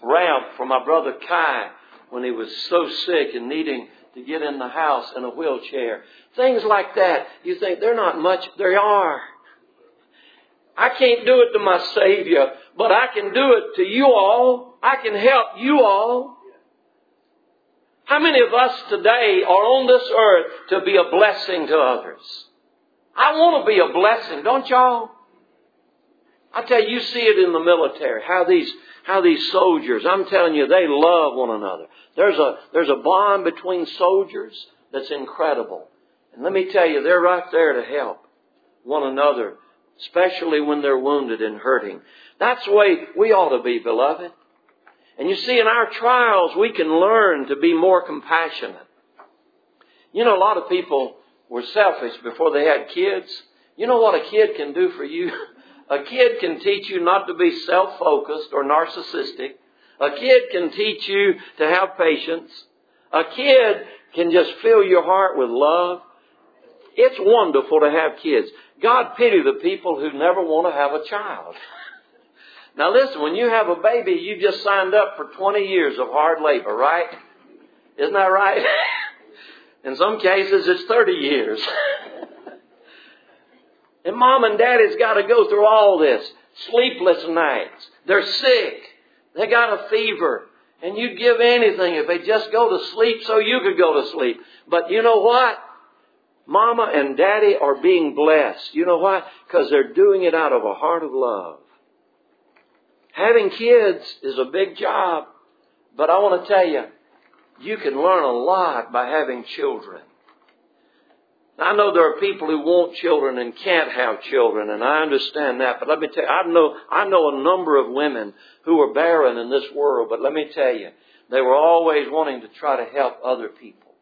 ramp 0.02 0.46
for 0.58 0.66
my 0.66 0.84
brother 0.84 1.14
Kai 1.28 1.70
when 2.10 2.24
he 2.24 2.32
was 2.32 2.50
so 2.68 2.90
sick 3.06 3.36
and 3.36 3.48
needing 3.48 3.90
to 4.16 4.24
get 4.24 4.42
in 4.42 4.58
the 4.58 4.68
house 4.68 5.06
in 5.16 5.24
a 5.24 5.30
wheelchair. 5.30 6.02
Things 6.36 6.64
like 6.64 6.96
that. 6.96 7.28
You 7.44 7.60
think 7.60 7.80
they're 7.80 7.96
not 7.96 8.18
much. 8.18 8.44
They 8.58 8.74
are. 8.74 9.22
I 10.76 10.90
can't 10.98 11.28
do 11.28 11.42
it 11.42 11.54
to 11.54 11.60
my 11.60 11.78
Savior, 11.94 12.54
but 12.76 12.92
I 12.92 13.06
can 13.14 13.32
do 13.36 13.54
it 13.54 13.76
to 13.76 13.84
you 13.84 14.06
all. 14.06 14.80
I 14.82 14.96
can 14.96 15.14
help 15.14 15.48
you 15.60 15.84
all. 15.84 16.38
How 18.06 18.18
many 18.18 18.40
of 18.42 18.52
us 18.52 18.82
today 18.90 19.44
are 19.48 19.66
on 19.78 19.86
this 19.86 20.10
earth 20.18 20.70
to 20.70 20.82
be 20.84 20.96
a 20.96 21.12
blessing 21.12 21.68
to 21.68 21.78
others? 21.78 22.46
I 23.20 23.34
want 23.34 23.64
to 23.64 23.70
be 23.70 23.80
a 23.80 23.94
blessing, 23.94 24.44
don't 24.44 24.68
y'all? 24.70 25.12
I 26.54 26.64
tell 26.64 26.82
you, 26.82 26.96
you 26.96 27.00
see 27.02 27.20
it 27.20 27.46
in 27.46 27.54
the 27.54 27.60
military, 27.60 28.24
how 28.28 28.46
these, 28.46 28.72
how 29.04 29.22
these 29.22 29.52
soldiers, 29.52 30.04
I'm 30.10 30.26
telling 30.26 30.56
you, 30.56 30.68
they 30.68 30.88
love 30.88 31.36
one 31.36 31.52
another. 31.52 31.86
There's 32.16 32.40
a, 32.40 32.58
there's 32.74 32.90
a 32.90 32.96
bond 33.04 33.44
between 33.44 33.86
soldiers 33.86 34.56
that's 34.92 35.12
incredible. 35.12 35.88
And 36.34 36.44
let 36.44 36.54
me 36.54 36.72
tell 36.72 36.88
you, 36.88 37.04
they're 37.04 37.22
right 37.22 37.44
there 37.52 37.74
to 37.74 37.84
help 37.84 38.26
one 38.84 39.04
another 39.04 39.58
especially 40.02 40.62
when 40.62 40.82
they're 40.82 40.98
wounded 40.98 41.42
and 41.42 41.58
hurting. 41.58 42.02
That's 42.40 42.64
the 42.66 42.72
way 42.72 42.98
we 43.18 43.32
ought 43.32 43.56
to 43.56 43.64
be, 43.64 43.80
beloved. 43.80 44.32
And 45.18 45.30
you 45.30 45.36
see, 45.36 45.60
in 45.60 45.68
our 45.68 45.90
trials, 45.92 46.52
we 46.58 46.72
can 46.72 46.88
learn 46.88 47.48
to 47.48 47.58
be 47.58 47.74
more 47.74 48.06
compassionate. 48.06 48.88
You 50.14 50.24
know, 50.24 50.36
a 50.36 50.40
lot 50.40 50.58
of 50.58 50.70
people 50.70 51.18
were 51.50 51.64
selfish 51.74 52.14
before 52.24 52.52
they 52.54 52.66
had 52.66 52.90
kids. 52.90 53.28
You 53.76 53.88
know 53.88 54.00
what 54.00 54.16
a 54.16 54.30
kid 54.30 54.56
can 54.56 54.74
do 54.74 54.92
for 54.92 55.04
you? 55.04 55.32
A 55.92 56.04
kid 56.04 56.40
can 56.40 56.60
teach 56.60 56.88
you 56.88 57.04
not 57.04 57.26
to 57.26 57.34
be 57.34 57.50
self-focused 57.66 58.50
or 58.54 58.64
narcissistic. 58.64 59.54
A 60.00 60.12
kid 60.12 60.44
can 60.52 60.72
teach 60.72 61.08
you 61.08 61.34
to 61.58 61.66
have 61.66 61.98
patience. 61.98 62.52
A 63.12 63.24
kid 63.36 63.78
can 64.14 64.32
just 64.32 64.52
fill 64.62 64.84
your 64.84 65.04
heart 65.04 65.36
with 65.36 65.50
love. 65.50 66.02
It's 66.96 67.16
wonderful 67.20 67.80
to 67.80 67.90
have 67.90 68.20
kids. 68.22 68.50
God 68.84 69.16
pity 69.18 69.42
the 69.42 69.60
people 69.64 70.00
who 70.00 70.18
never 70.18 70.42
want 70.42 70.72
to 70.72 70.78
have 70.80 70.94
a 70.94 71.06
child. 71.10 71.56
Now 72.78 72.94
listen, 72.94 73.22
when 73.22 73.36
you 73.36 73.50
have 73.50 73.68
a 73.68 73.76
baby, 73.76 74.14
you 74.14 74.40
just 74.40 74.64
signed 74.64 74.94
up 74.94 75.18
for 75.18 75.26
20 75.38 75.66
years 75.66 76.00
of 76.00 76.08
hard 76.12 76.42
labor, 76.42 76.74
right? 76.74 77.10
Isn't 77.98 78.14
that 78.14 78.28
right? 78.28 78.64
In 79.84 79.96
some 79.96 80.20
cases, 80.20 80.68
it's 80.68 80.84
30 80.86 81.12
years. 81.14 81.62
and 84.06 84.16
mom 84.16 84.44
and 84.44 84.58
daddy's 84.58 84.96
got 84.98 85.14
to 85.14 85.24
go 85.24 85.48
through 85.48 85.66
all 85.66 86.00
this. 86.00 86.30
Sleepless 86.70 87.26
nights. 87.30 87.90
They're 88.06 88.26
sick. 88.26 88.82
They 89.36 89.48
got 89.48 89.80
a 89.80 89.90
fever. 89.90 90.48
And 90.82 90.98
you'd 90.98 91.18
give 91.18 91.40
anything 91.42 91.96
if 91.96 92.08
they 92.08 92.20
just 92.20 92.52
go 92.52 92.78
to 92.78 92.86
sleep 92.94 93.24
so 93.24 93.40
you 93.40 93.60
could 93.64 93.78
go 93.78 94.02
to 94.02 94.10
sleep. 94.12 94.38
But 94.68 94.92
you 94.92 95.02
know 95.02 95.22
what? 95.22 95.58
Mama 96.46 96.92
and 96.94 97.16
daddy 97.16 97.56
are 97.62 97.76
being 97.76 98.16
blessed. 98.16 98.74
You 98.74 98.86
know 98.86 98.98
why? 98.98 99.24
Because 99.46 99.70
they're 99.70 99.94
doing 99.94 100.24
it 100.24 100.34
out 100.34 100.52
of 100.52 100.64
a 100.64 100.74
heart 100.74 101.04
of 101.04 101.12
love. 101.14 101.60
Having 103.14 103.52
kids 103.52 104.04
is 104.24 104.40
a 104.40 104.46
big 104.46 104.78
job, 104.78 105.26
but 105.96 106.10
I 106.10 106.20
want 106.20 106.42
to 106.42 106.48
tell 106.52 106.66
you, 106.66 106.86
you 107.62 107.78
can 107.78 107.96
learn 107.96 108.24
a 108.24 108.32
lot 108.32 108.92
by 108.92 109.08
having 109.08 109.44
children. 109.56 110.02
I 111.60 111.76
know 111.76 111.94
there 111.94 112.16
are 112.16 112.20
people 112.22 112.48
who 112.48 112.60
want 112.60 112.96
children 112.96 113.38
and 113.38 113.56
can't 113.56 113.92
have 113.92 114.22
children, 114.24 114.70
and 114.70 114.82
I 114.82 115.02
understand 115.02 115.60
that. 115.60 115.80
But 115.80 115.90
let 115.90 116.00
me 116.00 116.08
tell 116.08 116.24
you, 116.24 116.30
I 116.30 116.48
know 116.48 116.76
I 116.90 117.06
know 117.06 117.30
a 117.30 117.44
number 117.44 117.78
of 117.78 117.92
women 117.92 118.34
who 118.64 118.80
are 118.80 118.94
barren 118.94 119.38
in 119.38 119.50
this 119.50 119.66
world. 119.76 120.08
But 120.10 120.22
let 120.22 120.32
me 120.32 120.50
tell 120.54 120.74
you, 120.74 120.92
they 121.30 121.42
were 121.42 121.56
always 121.56 122.08
wanting 122.10 122.42
to 122.42 122.48
try 122.48 122.78
to 122.78 122.90
help 122.92 123.18
other 123.26 123.50
people. 123.50 123.94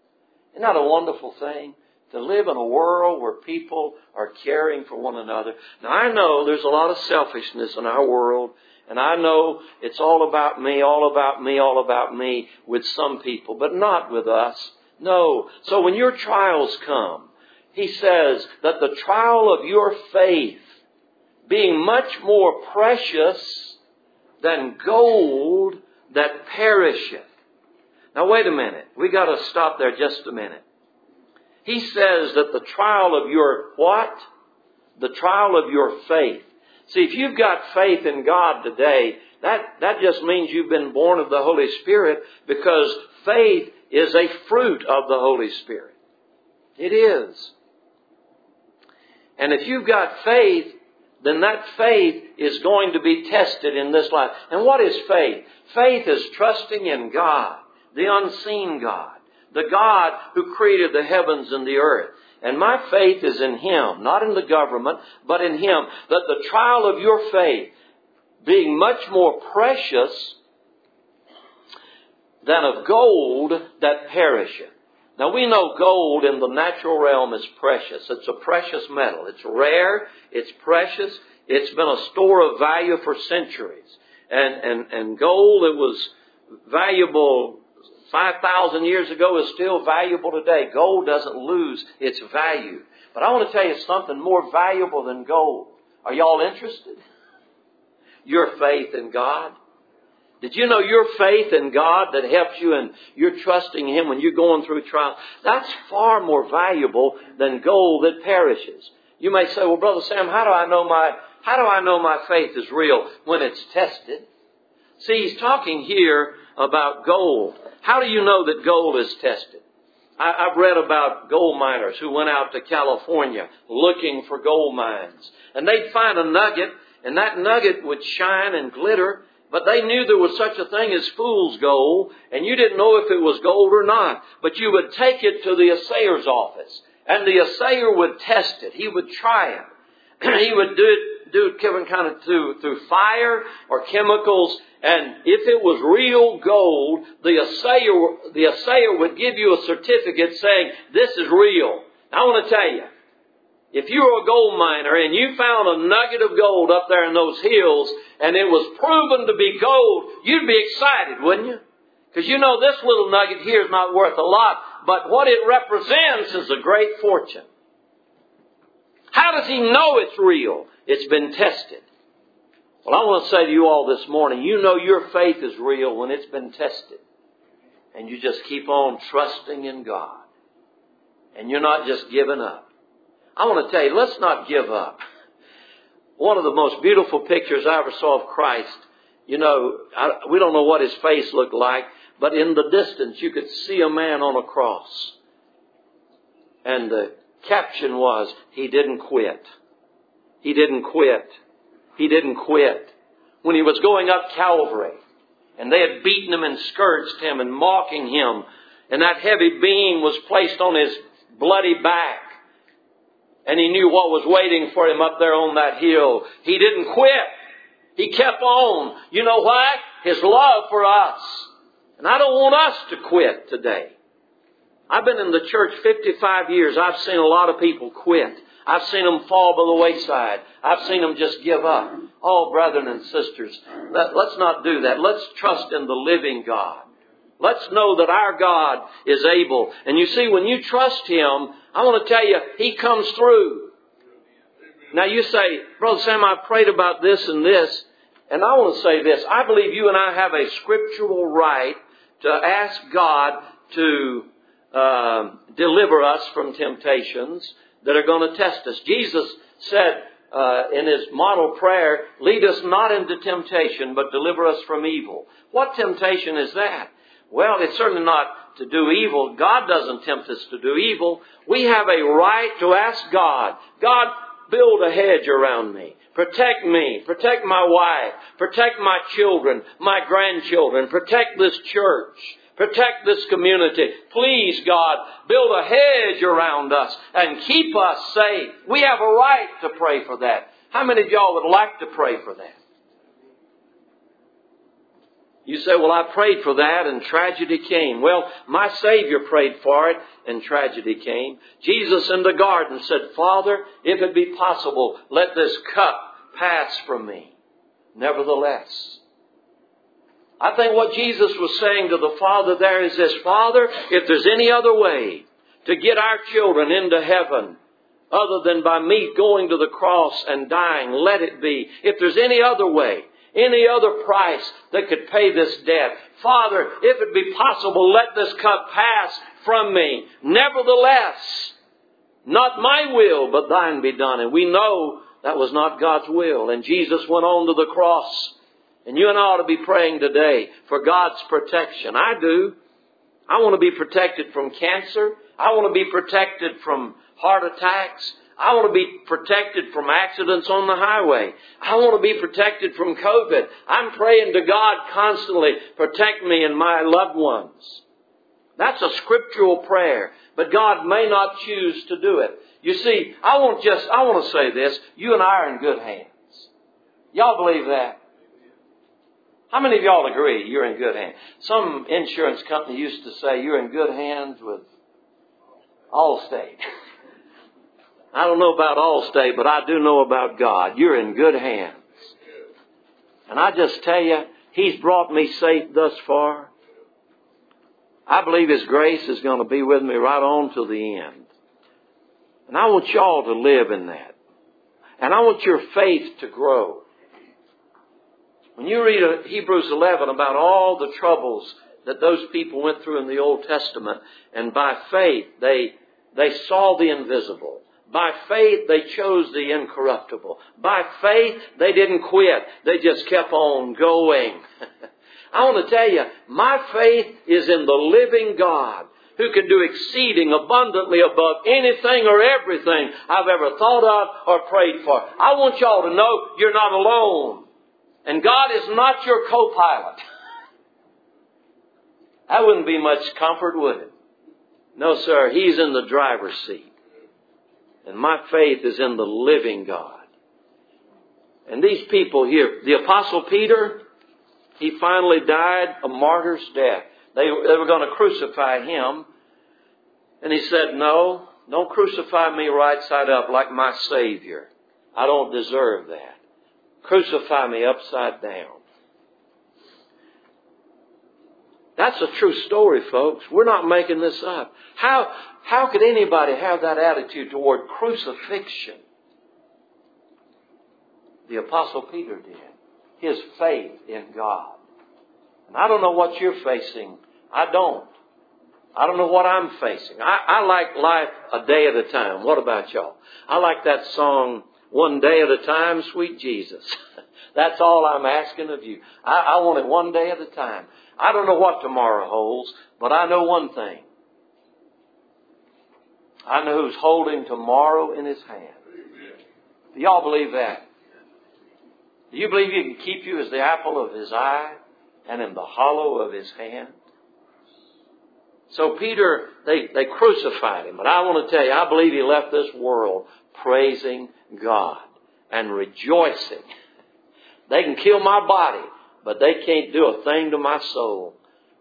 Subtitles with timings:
[0.54, 1.74] Isn't that a wonderful thing?
[2.12, 5.54] To live in a world where people are caring for one another.
[5.82, 8.52] Now I know there's a lot of selfishness in our world,
[8.90, 13.22] and I know it's all about me, all about me, all about me with some
[13.22, 14.72] people, but not with us.
[15.00, 15.50] No.
[15.64, 17.30] So when your trials come,
[17.74, 20.60] he says that the trial of your faith,
[21.48, 23.78] being much more precious
[24.42, 25.76] than gold
[26.14, 27.22] that perisheth.
[28.16, 28.88] Now wait a minute.
[28.98, 30.64] We gotta stop there just a minute.
[31.64, 34.14] He says that the trial of your what?
[35.00, 36.44] The trial of your faith.
[36.90, 41.20] See, if you've got faith in God today, that, that just means you've been born
[41.20, 42.92] of the Holy Spirit because
[43.26, 45.94] faith is a fruit of the Holy Spirit.
[46.78, 47.52] It is.
[49.38, 50.68] And if you've got faith,
[51.24, 54.32] then that faith is going to be tested in this life.
[54.52, 55.46] And what is faith?
[55.74, 57.58] Faith is trusting in God,
[57.96, 59.18] the unseen God,
[59.54, 62.12] the God who created the heavens and the earth.
[62.42, 65.86] And my faith is in Him, not in the government, but in Him.
[66.10, 67.72] That the trial of your faith,
[68.46, 70.36] being much more precious
[72.46, 74.72] than of gold that perisheth.
[75.20, 78.08] Now we know gold in the natural realm is precious.
[78.10, 79.26] It's a precious metal.
[79.28, 80.08] It's rare.
[80.32, 81.18] It's precious.
[81.48, 83.98] It's been a store of value for centuries.
[84.30, 86.10] And, and, and gold, it was
[86.70, 87.62] valuable
[88.12, 90.70] 5,000 years ago is still valuable today.
[90.74, 92.82] Gold doesn't lose its value.
[93.14, 95.68] But I want to tell you something more valuable than gold.
[96.06, 96.98] Are y'all interested?
[98.24, 99.54] Your faith in God.
[100.42, 104.22] Did you know your faith in God that helps you and you're trusting Him when
[104.22, 105.18] you're going through trials?
[105.44, 108.92] That's far more valuable than gold that perishes.
[109.20, 112.02] You may say, well, Brother Sam, how do I know my, how do I know
[112.02, 114.28] my faith is real when it's tested?
[115.00, 117.56] See, he's talking here about gold.
[117.82, 119.62] How do you know that gold is tested?
[120.20, 125.32] I, have read about gold miners who went out to California looking for gold mines.
[125.54, 126.70] And they'd find a nugget,
[127.06, 130.92] and that nugget would shine and glitter, but they knew there was such a thing
[130.92, 134.24] as fool's gold, and you didn't know if it was gold or not.
[134.42, 138.74] But you would take it to the assayer's office, and the assayer would test it.
[138.74, 139.66] He would try it.
[140.40, 145.44] he would do it, do it kind of through, through fire or chemicals, and if
[145.52, 151.12] it was real gold, the assayer, the assayer would give you a certificate saying, this
[151.12, 151.84] is real.
[152.08, 152.88] I want to tell you,
[153.76, 157.04] if you were a gold miner and you found a nugget of gold up there
[157.04, 157.92] in those hills
[158.24, 161.60] and it was proven to be gold, you'd be excited, wouldn't you?
[162.08, 165.44] Because you know this little nugget here is not worth a lot, but what it
[165.44, 167.44] represents is a great fortune.
[169.12, 170.68] How does he know it's real?
[170.88, 171.84] It's been tested.
[172.88, 175.60] Well, I want to say to you all this morning, you know your faith is
[175.60, 177.00] real when it's been tested.
[177.94, 180.22] And you just keep on trusting in God.
[181.38, 182.70] And you're not just giving up.
[183.36, 185.00] I want to tell you, let's not give up.
[186.16, 188.78] One of the most beautiful pictures I ever saw of Christ,
[189.28, 191.84] you know, I, we don't know what his face looked like,
[192.22, 195.12] but in the distance you could see a man on a cross.
[196.64, 197.12] And the
[197.50, 199.46] caption was, he didn't quit.
[200.40, 201.30] He didn't quit.
[201.98, 202.90] He didn't quit.
[203.42, 204.98] When he was going up Calvary,
[205.58, 208.44] and they had beaten him and scourged him and mocking him,
[208.90, 210.96] and that heavy beam was placed on his
[211.40, 212.20] bloody back,
[213.46, 216.24] and he knew what was waiting for him up there on that hill.
[216.44, 217.28] He didn't quit.
[217.96, 218.96] He kept on.
[219.12, 219.76] You know why?
[220.04, 221.20] His love for us.
[221.98, 223.88] And I don't want us to quit today.
[224.90, 226.78] I've been in the church 55 years.
[226.78, 228.38] I've seen a lot of people quit.
[228.68, 230.40] I've seen them fall by the wayside.
[230.62, 231.94] I've seen them just give up.
[232.22, 233.58] Oh, brethren and sisters,
[233.92, 235.00] let, us not do that.
[235.00, 236.84] Let's trust in the living God.
[237.40, 239.72] Let's know that our God is able.
[239.86, 243.70] And you see, when you trust Him, I want to tell you, He comes through.
[244.94, 247.86] Now you say, Brother Sam, I prayed about this and this.
[248.30, 249.24] And I want to say this.
[249.30, 251.76] I believe you and I have a scriptural right
[252.24, 253.44] to ask God
[253.76, 254.24] to
[254.74, 257.54] uh, deliver us from temptations
[257.86, 258.80] that are going to test us.
[258.86, 259.30] Jesus
[259.70, 260.04] said
[260.34, 265.28] uh, in his model prayer, lead us not into temptation, but deliver us from evil.
[265.52, 266.90] What temptation is that?
[267.32, 269.36] Well, it's certainly not to do evil.
[269.38, 271.22] God doesn't tempt us to do evil.
[271.48, 274.08] We have a right to ask God, God,
[274.50, 275.96] build a hedge around me.
[276.14, 277.04] Protect me.
[277.06, 278.14] Protect my wife.
[278.38, 280.88] Protect my children, my grandchildren.
[280.88, 282.18] Protect this church.
[282.58, 283.92] Protect this community.
[284.12, 284.98] Please, God,
[285.30, 288.50] build a hedge around us and keep us safe.
[288.68, 290.50] We have a right to pray for that.
[290.72, 292.56] How many of y'all would like to pray for that?
[295.46, 298.02] You say, well, I prayed for that and tragedy came.
[298.02, 299.98] Well, my Savior prayed for it
[300.28, 301.38] and tragedy came.
[301.64, 306.02] Jesus in the garden said, Father, if it be possible, let this cup
[306.38, 307.34] pass from me.
[307.96, 309.00] Nevertheless,
[310.40, 314.28] I think what Jesus was saying to the Father there is this, Father, if there's
[314.28, 315.26] any other way
[315.66, 317.58] to get our children into heaven
[318.12, 321.68] other than by me going to the cross and dying, let it be.
[321.84, 323.02] If there's any other way,
[323.36, 328.34] any other price that could pay this debt, Father, if it be possible, let this
[328.42, 330.06] cup pass from me.
[330.24, 331.54] Nevertheless,
[332.26, 334.20] not my will, but thine be done.
[334.20, 336.50] And we know that was not God's will.
[336.50, 338.34] And Jesus went on to the cross
[338.88, 341.98] and you and I ought to be praying today for God's protection.
[341.98, 342.54] I do.
[343.30, 345.12] I want to be protected from cancer.
[345.38, 348.14] I want to be protected from heart attacks.
[348.40, 351.34] I want to be protected from accidents on the highway.
[351.62, 353.48] I want to be protected from COVID.
[353.68, 357.82] I'm praying to God constantly, protect me and my loved ones.
[358.58, 362.32] That's a scriptural prayer, but God may not choose to do it.
[362.62, 365.60] You see, I want just, I want to say this, you and I are in
[365.60, 366.08] good hands.
[367.14, 368.02] Y'all believe that?
[369.52, 371.16] How many of y'all agree you're in good hands?
[371.42, 374.62] Some insurance company used to say you're in good hands with
[375.94, 376.58] Allstate.
[378.14, 380.78] I don't know about Allstate, but I do know about God.
[380.78, 381.76] You're in good hands.
[383.30, 386.50] And I just tell you, He's brought me safe thus far.
[388.08, 391.26] I believe His grace is going to be with me right on to the end.
[392.48, 394.16] And I want y'all to live in that.
[395.00, 396.82] And I want your faith to grow.
[398.58, 401.54] When you read Hebrews 11 about all the troubles
[401.86, 404.02] that those people went through in the Old Testament,
[404.34, 405.76] and by faith they,
[406.16, 407.62] they saw the invisible.
[407.94, 410.40] By faith they chose the incorruptible.
[410.60, 412.42] By faith they didn't quit.
[412.66, 414.42] They just kept on going.
[415.34, 418.86] I want to tell you, my faith is in the living God
[419.20, 424.84] who can do exceeding abundantly above anything or everything I've ever thought of or prayed
[424.84, 425.00] for.
[425.00, 427.47] I want y'all to know you're not alone.
[428.08, 429.98] And God is not your co-pilot.
[432.30, 433.92] That wouldn't be much comfort, would it?
[434.78, 435.30] No, sir.
[435.32, 436.72] He's in the driver's seat.
[437.86, 440.06] And my faith is in the living God.
[441.52, 443.82] And these people here, the apostle Peter,
[444.60, 446.84] he finally died a martyr's death.
[447.16, 449.06] They, they were going to crucify him.
[450.22, 454.48] And he said, no, don't crucify me right side up like my Savior.
[454.96, 456.17] I don't deserve that.
[456.84, 458.58] Crucify me upside down.
[461.78, 463.26] That's a true story, folks.
[463.32, 464.54] We're not making this up.
[464.76, 465.12] How,
[465.44, 468.78] how could anybody have that attitude toward crucifixion?
[471.30, 472.38] The Apostle Peter did.
[473.00, 474.56] His faith in God.
[475.48, 476.98] And I don't know what you're facing.
[477.32, 477.86] I don't.
[478.76, 479.98] I don't know what I'm facing.
[480.02, 482.24] I, I like life a day at a time.
[482.24, 482.96] What about y'all?
[483.28, 486.64] I like that song, one day at a time, sweet Jesus.
[487.36, 488.82] That's all I'm asking of you.
[489.04, 490.66] I, I want it one day at a time.
[491.00, 493.80] I don't know what tomorrow holds, but I know one thing.
[496.26, 498.54] I know who's holding tomorrow in his hand.
[499.74, 500.68] Do y'all believe that?
[502.12, 504.56] Do you believe he can keep you as the apple of his eye
[505.10, 506.70] and in the hollow of his hand?
[508.52, 510.78] So Peter, they, they crucified him.
[510.78, 513.06] But I want to tell you, I believe he left this world
[513.44, 514.10] praising
[514.42, 514.78] God
[515.32, 516.44] and rejoicing.
[517.50, 518.66] They can kill my body,
[519.04, 521.14] but they can't do a thing to my soul.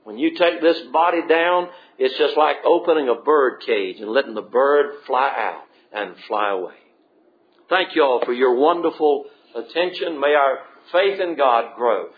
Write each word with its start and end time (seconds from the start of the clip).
When 0.05 0.19
you 0.19 0.37
take 0.37 0.61
this 0.61 0.81
body 0.93 1.23
down, 1.29 1.69
it's 1.99 2.17
just 2.19 2.37
like 2.37 2.57
opening 2.65 3.09
a 3.09 3.23
bird 3.23 3.63
cage 3.67 4.01
and 4.01 4.11
letting 4.11 4.35
the 4.35 4.43
bird 4.43 5.05
fly 5.07 5.33
out 5.37 5.63
and 5.93 6.15
fly 6.29 6.51
away. 6.53 6.75
Thank 7.69 7.97
you 7.97 8.03
all 8.03 8.21
for 8.25 8.33
your 8.33 8.55
wonderful 8.55 9.25
attention. 9.55 10.21
May 10.21 10.35
our 10.35 10.59
faith 10.93 11.21
in 11.21 11.37
God 11.37 11.75
grow. 11.77 12.11